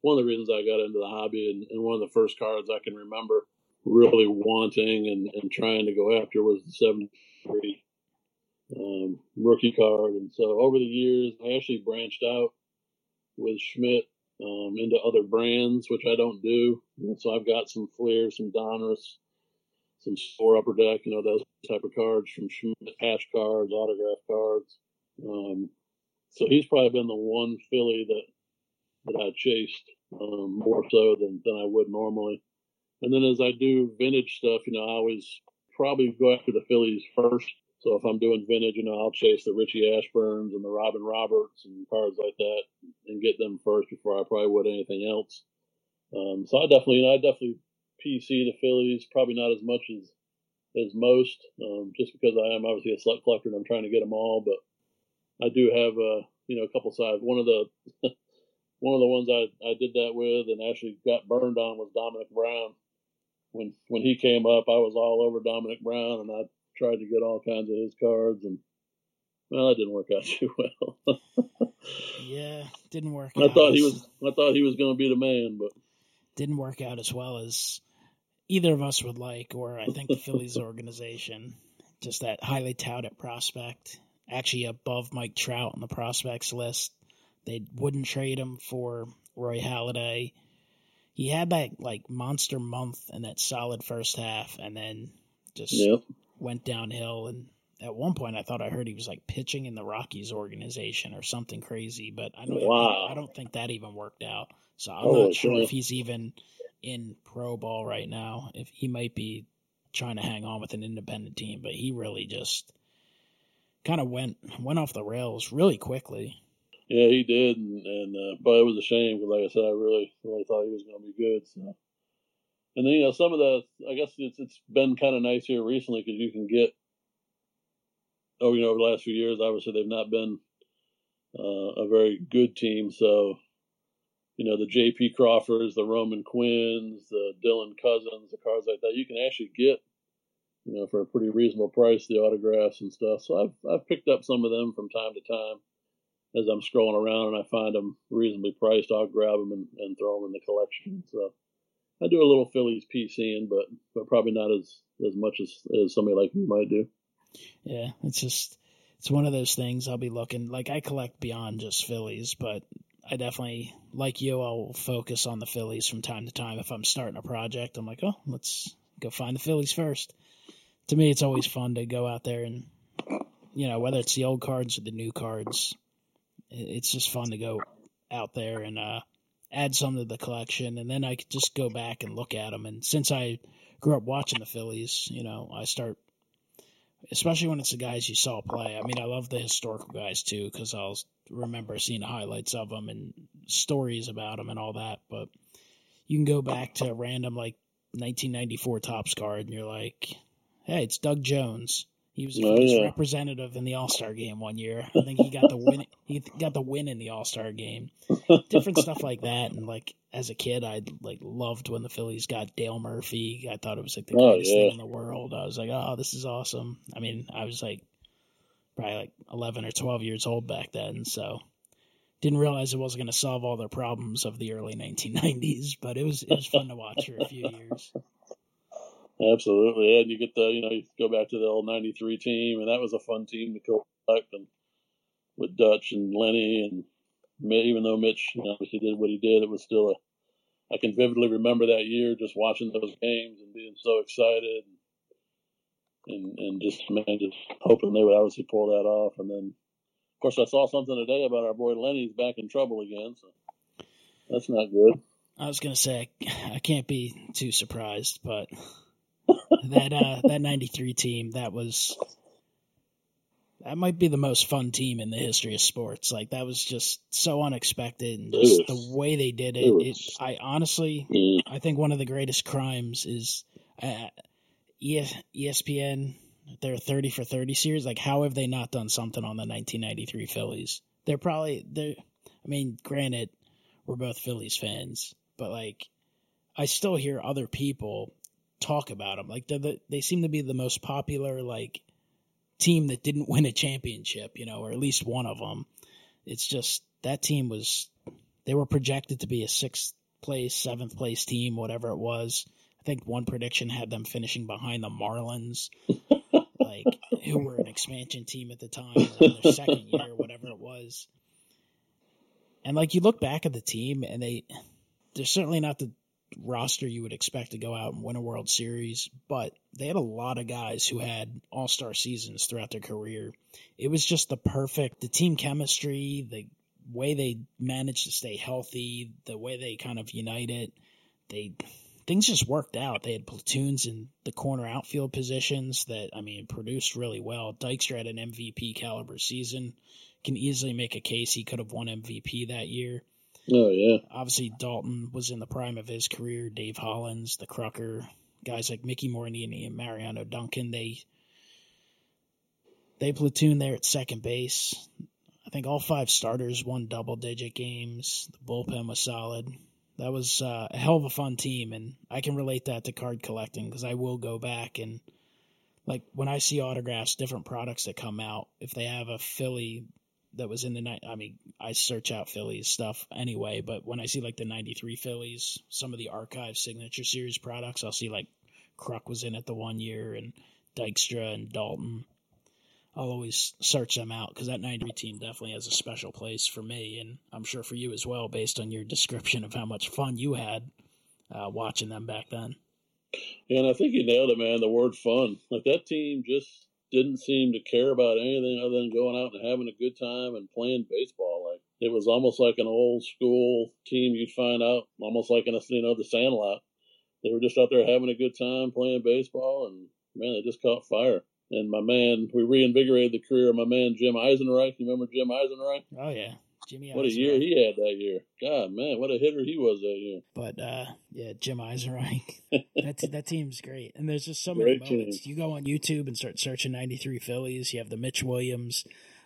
[0.03, 2.39] one of the reasons I got into the hobby and, and one of the first
[2.39, 3.47] cards I can remember
[3.85, 7.83] really wanting and, and trying to go after was the 73
[8.77, 10.13] um, rookie card.
[10.13, 12.53] And so over the years, I actually branched out
[13.37, 14.05] with Schmidt
[14.43, 16.83] um, into other brands, which I don't do.
[16.99, 19.17] And so I've got some Fleer, some Donruss,
[20.01, 24.19] some Score Upper Deck, you know, those type of cards from Schmidt, patch cards, autograph
[24.29, 24.79] cards.
[25.25, 25.71] Um,
[26.31, 28.23] so he's probably been the one Philly that
[29.07, 29.85] that I chased
[30.21, 32.43] um, more so than, than I would normally.
[33.03, 35.41] And then as I do vintage stuff, you know, I always
[35.77, 37.47] probably go after the Phillies first.
[37.79, 41.03] So if I'm doing vintage, you know, I'll chase the Richie Ashburns and the Robin
[41.03, 42.62] Roberts and cards like that
[43.07, 45.45] and get them first before I probably would anything else.
[46.17, 47.59] Um, so I definitely, you know, I definitely
[48.05, 50.11] PC the Phillies, probably not as much as
[50.77, 53.89] as most, um, just because I am obviously a select collector and I'm trying to
[53.89, 54.43] get them all.
[54.45, 54.57] But
[55.42, 57.22] I do have a, you know, a couple sides.
[57.22, 57.64] One of the
[58.81, 61.90] one of the ones I, I did that with and actually got burned on was
[61.94, 62.75] Domonic Brown
[63.57, 66.42] when when he came up, I was all over Domonic Brown, and I
[66.77, 68.59] tried to get all kinds of his cards, and
[69.51, 71.20] well, that didn't work out too well.
[72.22, 73.33] yeah, didn't work.
[73.37, 74.07] I thought he was.
[74.25, 75.72] I thought he was going to be the man, but
[76.37, 77.81] didn't work out as well as
[78.49, 81.55] either of us would like, or I think the Phillies organization.
[82.03, 83.99] Just that highly touted prospect,
[84.31, 86.93] actually above Mike Trout on the prospects list.
[87.45, 90.33] They wouldn't trade him for Roy Halladay
[91.17, 95.11] he had that like monster month and that solid first half, and then
[95.55, 96.03] just yep.
[96.39, 97.29] went downhill.
[97.29, 97.47] And
[97.81, 101.15] at one point, I thought I heard he was like pitching in the Rockies organization
[101.15, 102.61] or something crazy, but I don't.
[102.61, 103.09] Wow.
[103.11, 104.49] I don't think that even worked out.
[104.77, 106.35] So I'm not sure if he's even
[106.83, 108.51] in pro ball right now.
[108.53, 109.47] If he might be
[109.95, 112.71] trying to hang on with an independent team, but he really just
[113.87, 116.42] kind of went went off the rails really quickly.
[116.88, 119.64] Yeah, he did, and, and uh, but it was a shame because, like I said,
[119.64, 121.46] I really really thought he was going to be good.
[121.49, 121.77] So,
[122.77, 125.46] and then you know some of the, I guess it's it's been kind of nice
[125.46, 126.70] here recently because you can get,
[128.40, 130.38] oh, you know, over the last few years, obviously they've not been
[131.38, 132.90] uh, a very good team.
[132.90, 133.38] So,
[134.37, 135.14] you know, the J.P.
[135.16, 139.79] Crawfords, the Roman Quinns, the Dylan Cozens, the cards like that, you can actually get,
[140.67, 143.23] you know, for a pretty reasonable price, the autographs and stuff.
[143.23, 145.61] So I've I've picked up some of them from time to time
[146.37, 149.97] as I'm scrolling around and I find them reasonably priced, I'll grab them and, and
[149.97, 151.03] throw them in the collection.
[151.11, 151.33] So
[152.03, 155.53] I do a little Phillies PCing, but but probably not as as much as
[155.83, 156.87] as somebody like you might do.
[157.65, 158.59] Yeah, it's just
[158.99, 159.89] it's one of those things.
[159.89, 162.63] I'll be looking like I collect beyond just Phillies, but
[163.09, 164.43] I definitely like you.
[164.43, 166.59] I'll focus on the Phillies from time to time.
[166.59, 170.13] If I'm starting a project, I'm like, oh, let's go find the Phillies first.
[170.88, 172.64] To me, it's always fun to go out there and
[173.55, 175.75] you know whether it's the old cards or the new cards
[176.51, 177.61] it's just fun to go
[178.11, 179.01] out there and uh,
[179.53, 182.51] add some to the collection, and then I could just go back and look at
[182.51, 182.66] them.
[182.66, 183.38] And since I
[183.81, 185.96] grew up watching the Phillies, you know, I start,
[187.11, 188.79] especially when it's the guys you saw play.
[188.79, 190.96] I mean, I love the historical guys too because I'll
[191.31, 193.12] remember seeing highlights of them and
[193.46, 195.01] stories about them and all that.
[195.11, 195.29] But
[196.07, 197.57] you can go back to a random like
[197.92, 200.16] 1994 Topps card, and you're like,
[200.67, 201.87] hey, it's Doug Jones.
[202.13, 202.85] He was oh, yeah.
[202.85, 204.87] representative in the All Star game one year.
[204.97, 205.85] I think he got the win.
[206.07, 207.91] He got the win in the All Star game.
[208.49, 212.27] Different stuff like that, and like as a kid, I like loved when the Phillies
[212.27, 213.49] got Dale Murphy.
[213.53, 214.63] I thought it was like the oh, greatest yeah.
[214.63, 215.35] thing in the world.
[215.35, 216.79] I was like, oh, this is awesome.
[216.97, 217.83] I mean, I was like
[218.77, 221.41] probably like eleven or twelve years old back then, so
[222.23, 225.77] didn't realize it wasn't going to solve all the problems of the early 1990s.
[225.83, 227.93] But it was it was fun to watch for a few years.
[229.21, 232.61] Absolutely, and you get the you know you go back to the old '93 team,
[232.61, 234.47] and that was a fun team to collect, and
[235.39, 236.85] with Dutch and Lenny, and
[237.53, 239.95] even though Mitch you know, obviously did what he did, it was still a.
[240.75, 244.65] I can vividly remember that year, just watching those games and being so excited,
[246.09, 250.21] and and just man, just hoping they would obviously pull that off, and then of
[250.21, 253.29] course I saw something today about our boy Lenny's back in trouble again, so
[254.29, 255.01] that's not good.
[255.39, 256.11] I was gonna say
[256.53, 258.49] I can't be too surprised, but
[259.64, 261.97] that uh, that '93 team that was
[263.66, 266.12] that might be the most fun team in the history of sports.
[266.12, 269.66] Like that was just so unexpected, and just the way they did it.
[269.66, 271.40] it I honestly, mm.
[271.47, 273.44] I think one of the greatest crimes is
[273.82, 274.09] uh,
[274.82, 276.16] ESPN.
[276.62, 277.84] Their thirty for thirty series.
[277.84, 280.80] Like, how have they not done something on the 1993 Phillies?
[281.05, 281.97] They're probably they.
[282.28, 283.30] I mean, granted,
[283.84, 285.86] we're both Phillies fans, but like,
[286.57, 288.14] I still hear other people
[288.61, 289.29] talk about them.
[289.29, 291.81] Like the, they seem to be the most popular like
[292.59, 295.67] team that didn't win a championship, you know, or at least one of them.
[296.25, 297.89] It's just that team was
[298.45, 302.47] they were projected to be a sixth place, seventh place team, whatever it was.
[302.81, 305.71] I think one prediction had them finishing behind the Marlins,
[306.61, 306.87] like
[307.25, 311.09] who were an expansion team at the time, their second year, whatever it was.
[312.65, 314.45] And like you look back at the team, and they
[315.15, 315.91] they're certainly not the
[316.39, 319.97] roster you would expect to go out and win a World Series, but they had
[319.97, 323.33] a lot of guys who had all star seasons throughout their career.
[323.79, 326.47] It was just the perfect the team chemistry, the
[326.93, 330.72] way they managed to stay healthy, the way they kind of united,
[331.29, 331.55] they
[332.07, 333.03] things just worked out.
[333.03, 337.55] They had platoons in the corner outfield positions that I mean produced really well.
[337.55, 339.74] Dykstra had an MVP caliber season.
[340.24, 343.03] Can easily make a case he could have won MVP that year.
[343.53, 343.99] Oh yeah.
[344.11, 346.51] Obviously Daulton was in the prime of his career.
[346.51, 348.07] Dave Hollins, the Crucker,
[348.44, 350.99] guys like Mickey Morandini and Mariano Duncan, they
[352.99, 354.74] they platoon there at second base.
[355.47, 358.28] I think all five starters won double digit games.
[358.32, 359.47] The bullpen was solid.
[359.99, 362.92] That was uh, a hell of a fun team, and I can relate that to
[362.92, 365.01] card collecting because I will go back and
[365.86, 368.49] like when I see autographs, different products that come out.
[368.61, 369.84] If they have a Philly
[370.37, 373.61] that was in the night, I mean, I search out Phillies stuff anyway.
[373.61, 377.84] But when I see like the '93 Phillies, some of the archive signature series products,
[377.84, 378.28] I'll see like
[378.78, 380.32] Kruk was in it the one year, and
[380.76, 382.05] Dykstra and Daulton.
[382.95, 386.62] I'll always search them out because that 93 team definitely has a special place for
[386.62, 389.91] me, and I'm sure for you as well, based on your description of how much
[389.91, 390.70] fun you had
[391.30, 392.57] uh, watching them back then.
[393.49, 394.61] Yeah, and I think you nailed it, man.
[394.61, 395.39] The word fun.
[395.51, 399.47] Like that team just didn't seem to care about anything other than going out and
[399.47, 401.51] having a good time and playing baseball.
[401.51, 405.55] Like it was almost like an old school team you'd find out, almost like in
[405.55, 406.62] a you know the Sandlot.
[407.22, 410.62] They were just out there having a good time playing baseball, and man, they just
[410.62, 414.74] caught fire and my man, we reinvigorated the career of my man Jim Eisenreich.
[414.78, 415.84] You remember Jim Eisenreich?
[415.99, 416.34] Oh yeah,
[416.67, 416.93] Jimmy.
[416.93, 418.21] What a year he had that year!
[418.41, 420.21] God, man, what a hitter he was that year.
[420.35, 422.41] But uh, yeah, Jim Eisenreich.
[422.51, 425.21] that that team's great, and there's just so many moments.
[425.21, 425.31] Team.
[425.31, 427.73] You go on YouTube and start searching '93 Phillies.
[427.73, 428.85] You have the Mitch Williams.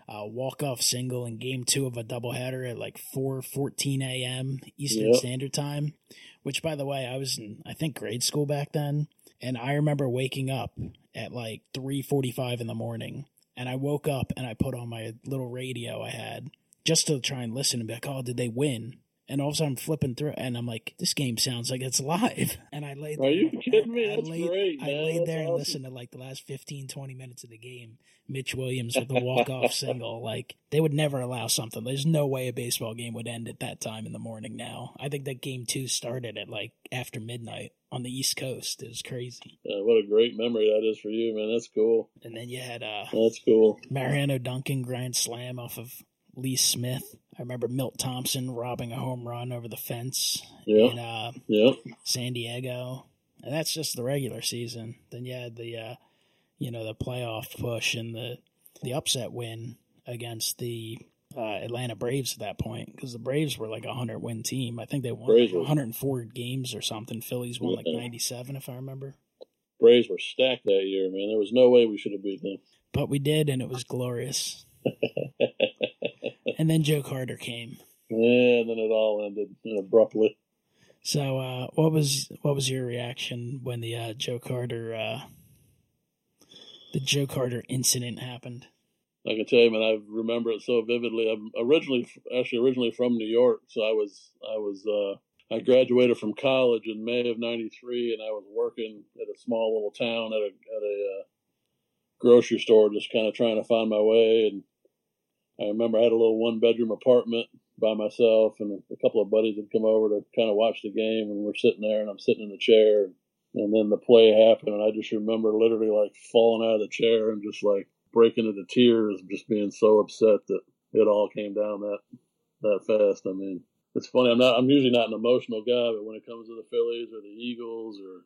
[0.08, 4.58] Uh, walk-off single in game two of a doubleheader at like 4.14 a.m.
[4.76, 5.14] Eastern yep.
[5.14, 5.94] Standard Time,
[6.42, 9.06] which, by the way, I was in, I think, grade school back then.
[9.40, 10.72] And I remember waking up
[11.14, 13.26] at like 3:45 in the morning
[13.56, 16.50] and I woke up and I put on my little radio I had
[16.84, 18.96] just to try and listen and be like, "Oh, did they win?"
[19.28, 21.82] And all of a sudden I'm flipping through and I'm like, "This game sounds like
[21.82, 24.06] it's live." And I laid Are there, you kidding me?
[24.06, 24.82] That's I laid, great.
[24.82, 27.98] I laid there and listened to like the last 15 20 minutes of the game.
[28.28, 30.22] Mitch Williams with the walk-off single.
[30.22, 31.84] Like they would never allow something.
[31.84, 34.94] There's no way a baseball game would end at that time in the morning now.
[35.00, 38.82] I think that game 2 started at like after midnight on the East Coast.
[38.82, 39.58] It was crazy.
[39.64, 41.52] Yeah, what a great memory that is for you, man.
[41.52, 42.10] That's cool.
[42.22, 43.80] And then you had uh That's cool.
[43.90, 45.92] Mariano Duncan grand slam off of
[46.40, 47.14] Lee Smith.
[47.38, 50.90] I remember Milt Thompson robbing a home run over the fence yeah.
[50.90, 51.72] in uh, yeah.
[52.04, 53.06] San Diego.
[53.42, 54.96] And that's just the regular season.
[55.10, 55.94] Then you had the uh,
[56.60, 58.38] you know, the playoff push and the
[58.82, 59.76] the upset win
[60.06, 60.98] against the
[61.36, 64.78] uh, Atlanta Braves at that point because the Braves were like a hundred win team.
[64.78, 67.20] I think they won like 104 games or something.
[67.20, 67.76] Phillies won yeah.
[67.78, 69.16] like 97 if I remember.
[69.80, 71.28] Braves were stacked that year, man.
[71.30, 72.58] There was no way we should have beat them.
[72.92, 74.66] But we did, and it was glorious.
[76.60, 77.78] and then Joe Carter came.
[78.10, 80.36] Yeah, and then it all ended abruptly.
[81.02, 85.20] So, uh, what was what was your reaction when the uh, Joe Carter uh,
[86.92, 88.66] the Joe Carter incident happened?
[89.26, 91.32] I can tell you, man, I remember it so vividly.
[91.32, 92.06] I'm originally,
[92.38, 96.84] actually, originally from New York, so I was, I was, uh, I graduated from college
[96.84, 100.50] in May of '93, and I was working at a small little town at a
[100.76, 101.24] at a uh,
[102.18, 104.50] grocery store, just kind of trying to find my way.
[104.52, 104.62] And
[105.60, 107.46] I remember I had a little one bedroom apartment
[107.78, 110.90] by myself, and a couple of buddies had come over to kind of watch the
[110.90, 113.14] game, and we're sitting there, and I'm sitting in the chair, and,
[113.74, 117.30] then the play happened, and I just remember literally like falling out of the chair
[117.30, 120.60] and just like breaking into tears, just being so upset that
[120.92, 121.98] it all came down that
[122.62, 123.26] that fast.
[123.26, 123.62] I mean,
[123.94, 124.30] it's funny.
[124.30, 124.58] I'm not.
[124.58, 127.28] I'm usually not an emotional guy, but when it comes to the Phillies or the
[127.28, 128.24] Eagles or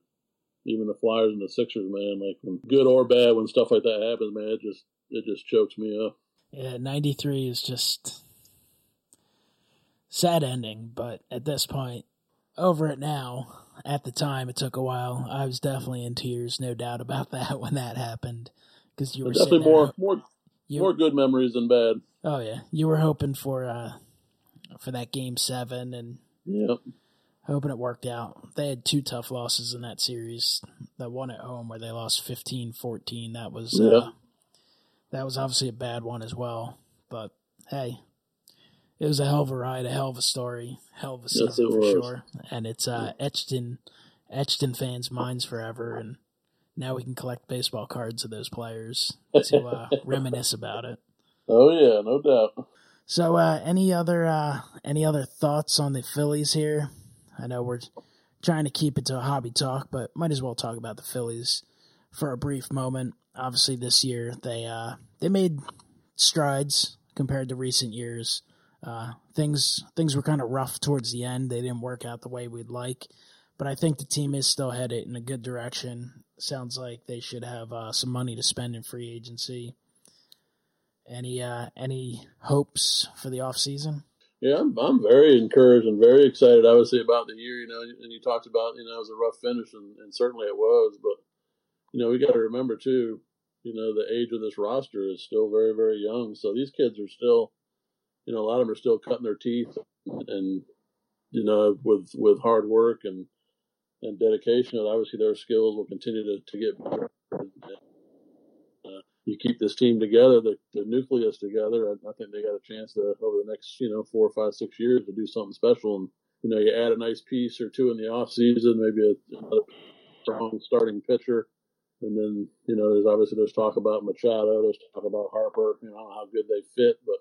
[0.66, 3.82] even the Flyers and the Sixers, man, like when good or bad, when stuff like
[3.82, 6.18] that happens, man, it just it just chokes me up.
[6.56, 8.22] Yeah, '93 is just
[10.08, 12.04] sad ending, but at this point,
[12.56, 13.60] over it now.
[13.84, 15.26] At the time, it took a while.
[15.28, 18.50] I was definitely in tears, no doubt about that when that happened
[18.94, 20.22] because you were definitely more more
[20.68, 21.96] you, more good memories than bad.
[22.22, 23.92] Oh yeah, you were hoping for uh
[24.78, 26.78] for that game seven and yep.
[27.42, 28.54] hoping it worked out.
[28.54, 30.62] They had two tough losses in that series.
[30.98, 34.10] The one at home where they lost 15-14, that was uh,
[35.14, 36.78] that was obviously a bad one as well.
[37.08, 37.30] But
[37.70, 38.00] hey,
[38.98, 41.28] it was a hell of a ride, a hell of a story, hell of a
[41.28, 41.90] season yes, for was.
[41.90, 43.78] sure, and it's uh, etched in
[44.30, 45.96] etched in fans' minds forever.
[45.96, 46.16] And
[46.76, 50.98] now we can collect baseball cards of those players to uh, reminisce about it.
[51.48, 52.66] Oh yeah, no doubt.
[53.06, 56.90] So, uh, any other uh, any other thoughts on the Phillies here?
[57.38, 57.80] I know we're
[58.42, 61.02] trying to keep it to a hobby talk, but might as well talk about the
[61.02, 61.62] Phillies
[62.10, 63.14] for a brief moment.
[63.36, 65.58] Obviously, this year they uh, they made
[66.16, 68.42] strides compared to recent years.
[68.82, 71.50] Uh, things things were kind of rough towards the end.
[71.50, 73.06] They didn't work out the way we'd like,
[73.58, 76.24] but I think the team is still headed in a good direction.
[76.38, 79.74] Sounds like they should have uh, some money to spend in free agency.
[81.08, 84.04] Any uh, any hopes for the off season?
[84.40, 86.66] Yeah, I'm, I'm very encouraged and very excited.
[86.66, 89.16] Obviously about the year, you know, and you talked about you know it was a
[89.16, 90.98] rough finish, and, and certainly it was.
[91.02, 91.23] But
[91.94, 93.20] you know, we got to remember too,
[93.62, 96.34] you know, the age of this roster is still very very young.
[96.34, 97.52] So these kids are still
[98.26, 99.76] you know, a lot of them are still cutting their teeth
[100.06, 100.62] and,
[101.30, 103.26] you know, with, with hard work and,
[104.02, 104.78] and dedication.
[104.78, 107.10] And obviously their skills will continue to, to get better.
[107.32, 111.90] Uh, you keep this team together, the, the nucleus together.
[111.90, 114.54] I, I think they got a chance to, over the next, you know, four, five,
[114.54, 115.96] six years to do something special.
[115.96, 116.08] And,
[116.42, 119.56] you know, you add a nice piece or two in the off season, maybe a,
[120.22, 121.46] strong starting pitcher.
[122.04, 125.88] And then, you know, there's obviously there's talk about Machado, there's talk about Harper, you
[125.88, 127.20] know, how good they fit, but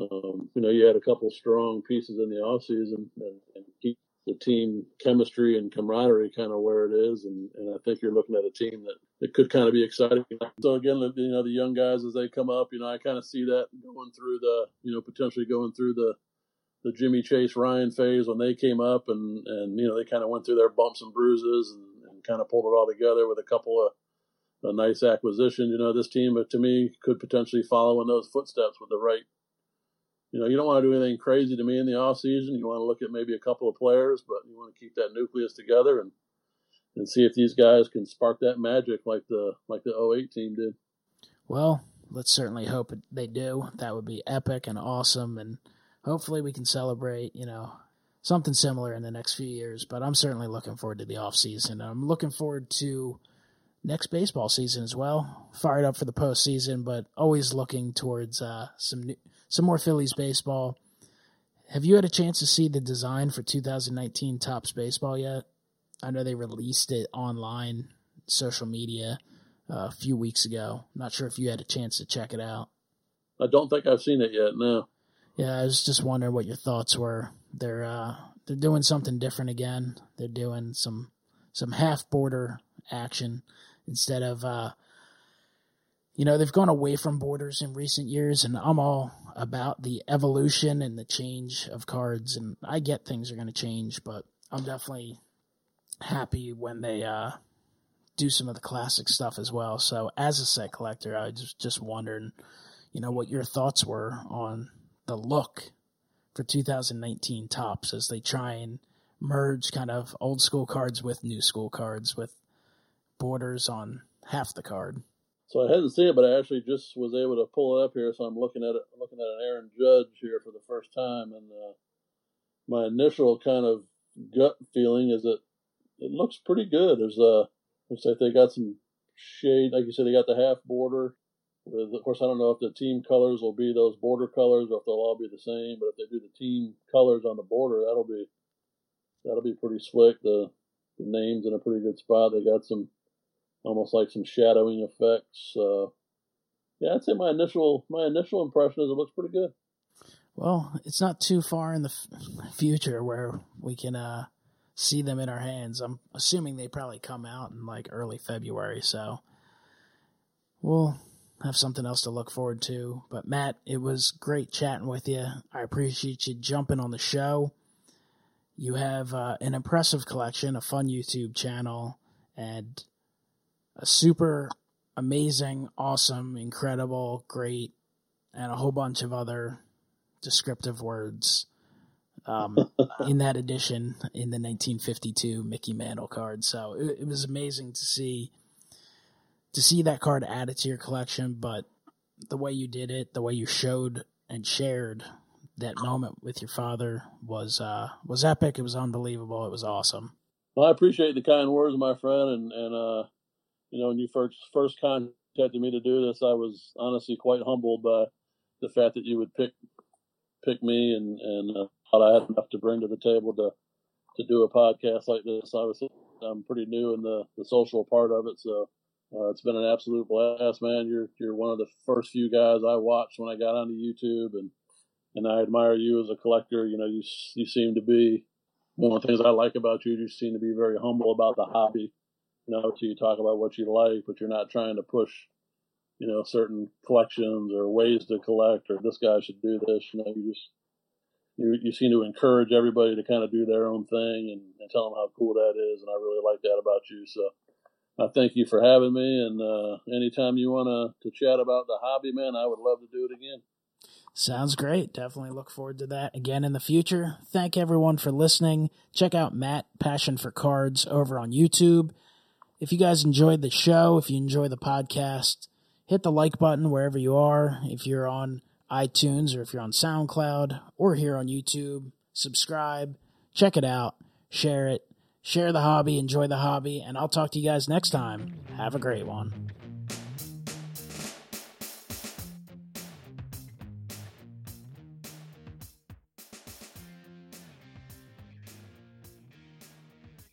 [0.00, 3.64] um, you know, you had a couple strong pieces in the off season and, and
[3.82, 7.26] keep the team chemistry and camaraderie kind of where it is.
[7.26, 9.84] And, and I think you're looking at a team that it could kind of be
[9.84, 10.24] exciting.
[10.60, 13.18] So again, you know, the young guys as they come up, you know, I kind
[13.18, 16.14] of see that going through the, you know, potentially going through the,
[16.84, 20.22] the Jimmy Chase Ryan phase when they came up and, and, you know, they kind
[20.22, 23.28] of went through their bumps and bruises and, and kind of pulled it all together
[23.28, 23.92] with a couple of,
[24.62, 25.68] a nice acquisition.
[25.68, 28.98] You know, this team, but to me, could potentially follow in those footsteps with the
[28.98, 29.22] right
[30.32, 32.54] you know, you don't want to do anything crazy to me in the off season.
[32.54, 34.94] You want to look at maybe a couple of players, but you want to keep
[34.94, 36.10] that nucleus together and
[36.96, 40.54] and see if these guys can spark that magic like the like the 08 team
[40.54, 40.74] did.
[41.48, 43.68] Well, let's certainly hope they do.
[43.74, 45.58] That would be epic and awesome, and
[46.02, 47.36] hopefully we can celebrate.
[47.36, 47.74] You know,
[48.22, 49.84] something similar in the next few years.
[49.84, 51.82] But I'm certainly looking forward to the off season.
[51.82, 53.20] I'm looking forward to
[53.84, 55.48] next baseball season as well.
[55.52, 59.16] Fired up for the postseason, but always looking towards uh, some new,
[59.48, 60.78] some more Phillies baseball.
[61.70, 65.44] Have you had a chance to see the design for 2019 Topps Baseball yet?
[66.02, 67.88] I know they released it online,
[68.26, 69.18] social media,
[69.70, 70.84] uh, a few weeks ago.
[70.94, 72.68] Not sure if you had a chance to check it out.
[73.40, 74.50] I don't think I've seen it yet.
[74.54, 74.88] No.
[75.36, 77.30] Yeah, I was just wondering what your thoughts were.
[77.54, 78.16] They're uh,
[78.46, 79.96] they're doing something different again.
[80.18, 81.10] They're doing some
[81.52, 82.60] some half border
[82.90, 83.42] action
[83.86, 84.70] instead of uh,
[86.14, 90.02] you know they've gone away from borders in recent years, and I'm all about the
[90.08, 94.24] evolution and the change of cards, and I get things are going to change, but
[94.50, 95.20] I'm definitely
[96.00, 97.32] happy when they uh,
[98.16, 99.78] do some of the classic stuff as well.
[99.78, 102.32] So as a set collector, I just just wondering,
[102.92, 104.70] you know, what your thoughts were on
[105.06, 105.70] the look
[106.34, 108.78] for 2019 Topps as they try and
[109.20, 112.34] merge kind of old school cards with new school cards with
[113.22, 115.00] borders on half the card.
[115.46, 117.92] So I hadn't seen it, but I actually just was able to pull it up
[117.94, 118.12] here.
[118.16, 121.30] So I'm looking at it, looking at an Aaron Judge here for the first time,
[121.30, 121.72] and uh,
[122.66, 123.84] my initial kind of
[124.34, 125.38] gut feeling is that
[126.00, 126.98] it looks pretty good.
[126.98, 127.46] There's a
[127.90, 128.74] looks like they got some
[129.14, 131.14] shade, like you said, they got the half border.
[131.64, 134.66] With, of course, I don't know if the team colors will be those border colors
[134.72, 135.78] or if they'll all be the same.
[135.78, 138.26] But if they do the team colors on the border, that'll be
[139.24, 140.16] that'll be pretty slick.
[140.22, 140.50] The
[140.98, 142.32] the names in a pretty good spot.
[142.32, 142.88] They got some
[143.64, 145.54] almost like some shadowing effects.
[145.56, 145.86] Uh,
[146.80, 149.52] yeah, I'd say my initial my initial impression is it looks pretty good.
[150.34, 154.26] Well, it's not too far in the f- future where we can uh,
[154.74, 155.80] see them in our hands.
[155.80, 159.20] I'm assuming they probably come out in like early February, so
[160.62, 160.98] we'll
[161.44, 163.02] have something else to look forward to.
[163.10, 165.26] But Matt, it was great chatting with you.
[165.52, 167.52] I appreciate you jumping on the show.
[168.56, 171.98] You have uh, an impressive collection, a fun YouTube channel,
[172.36, 172.82] and
[173.76, 174.50] a super
[174.96, 177.72] amazing, awesome, incredible, great,
[178.34, 179.60] and a whole bunch of other
[180.22, 181.46] descriptive words
[182.26, 182.56] um,
[183.08, 186.44] in that edition in the 1952 Mickey Mantle card.
[186.44, 188.30] So it, it, was amazing to see
[189.52, 191.36] to see that card added to your collection.
[191.38, 191.64] But
[192.30, 195.04] the way you did it, the way you showed and shared
[195.58, 198.58] that moment with your father was uh, was epic.
[198.58, 199.46] It was unbelievable.
[199.46, 200.12] It was awesome.
[200.54, 203.04] Well, I appreciate the kind words, my friend, and and uh,
[203.72, 207.42] you know, when you first first contacted me to do this, I was honestly quite
[207.44, 208.04] humbled by
[208.60, 209.52] the fact that you would pick
[210.44, 213.50] pick me, and and uh, thought I had enough to bring to the table to
[214.16, 215.52] to do a podcast like this.
[215.54, 215.88] Obviously,
[216.22, 218.68] I'm pretty new in the the social part of it, so.
[219.14, 220.86] Uh, it's been an absolute blast, man.
[220.88, 224.30] You're you're one of the first few guys I watched when I got onto YouTube,
[224.32, 224.50] and
[225.14, 226.66] and I admire you as a collector.
[226.66, 227.02] You know, you
[227.34, 228.24] you seem to be
[228.76, 229.92] one of the things I like about you.
[229.92, 231.92] You seem to be very humble about the hobby.
[232.46, 235.10] You know, to you talk about what you like, but you're not trying to push,
[235.98, 239.84] you know, certain collections or ways to collect or this guy should do this.
[239.92, 240.48] You know, you just
[241.36, 244.70] you you seem to encourage everybody to kind of do their own thing and, and
[244.70, 247.04] tell them how cool that is, and I really like that about you.
[247.06, 247.30] So.
[248.00, 251.76] I thank you for having me, and uh, anytime you want to chat about the
[251.82, 253.42] hobby, man, I would love to do it again.
[254.14, 254.92] Sounds great.
[254.92, 257.16] Definitely look forward to that again in the future.
[257.26, 258.68] Thank everyone for listening.
[258.94, 261.90] Check out Matt Passion for Cards over on YouTube.
[262.62, 265.48] If you guys enjoyed the show, if you enjoy the podcast,
[265.86, 267.58] hit the like button wherever you are.
[267.64, 268.40] If you're on
[268.70, 272.96] iTunes or if you're on SoundCloud or here on YouTube, subscribe,
[273.34, 273.96] check it out,
[274.30, 274.86] share it,
[275.22, 278.34] share the hobby, enjoy the hobby, and I'll talk to you guys next time.
[278.56, 279.50] Have a great one.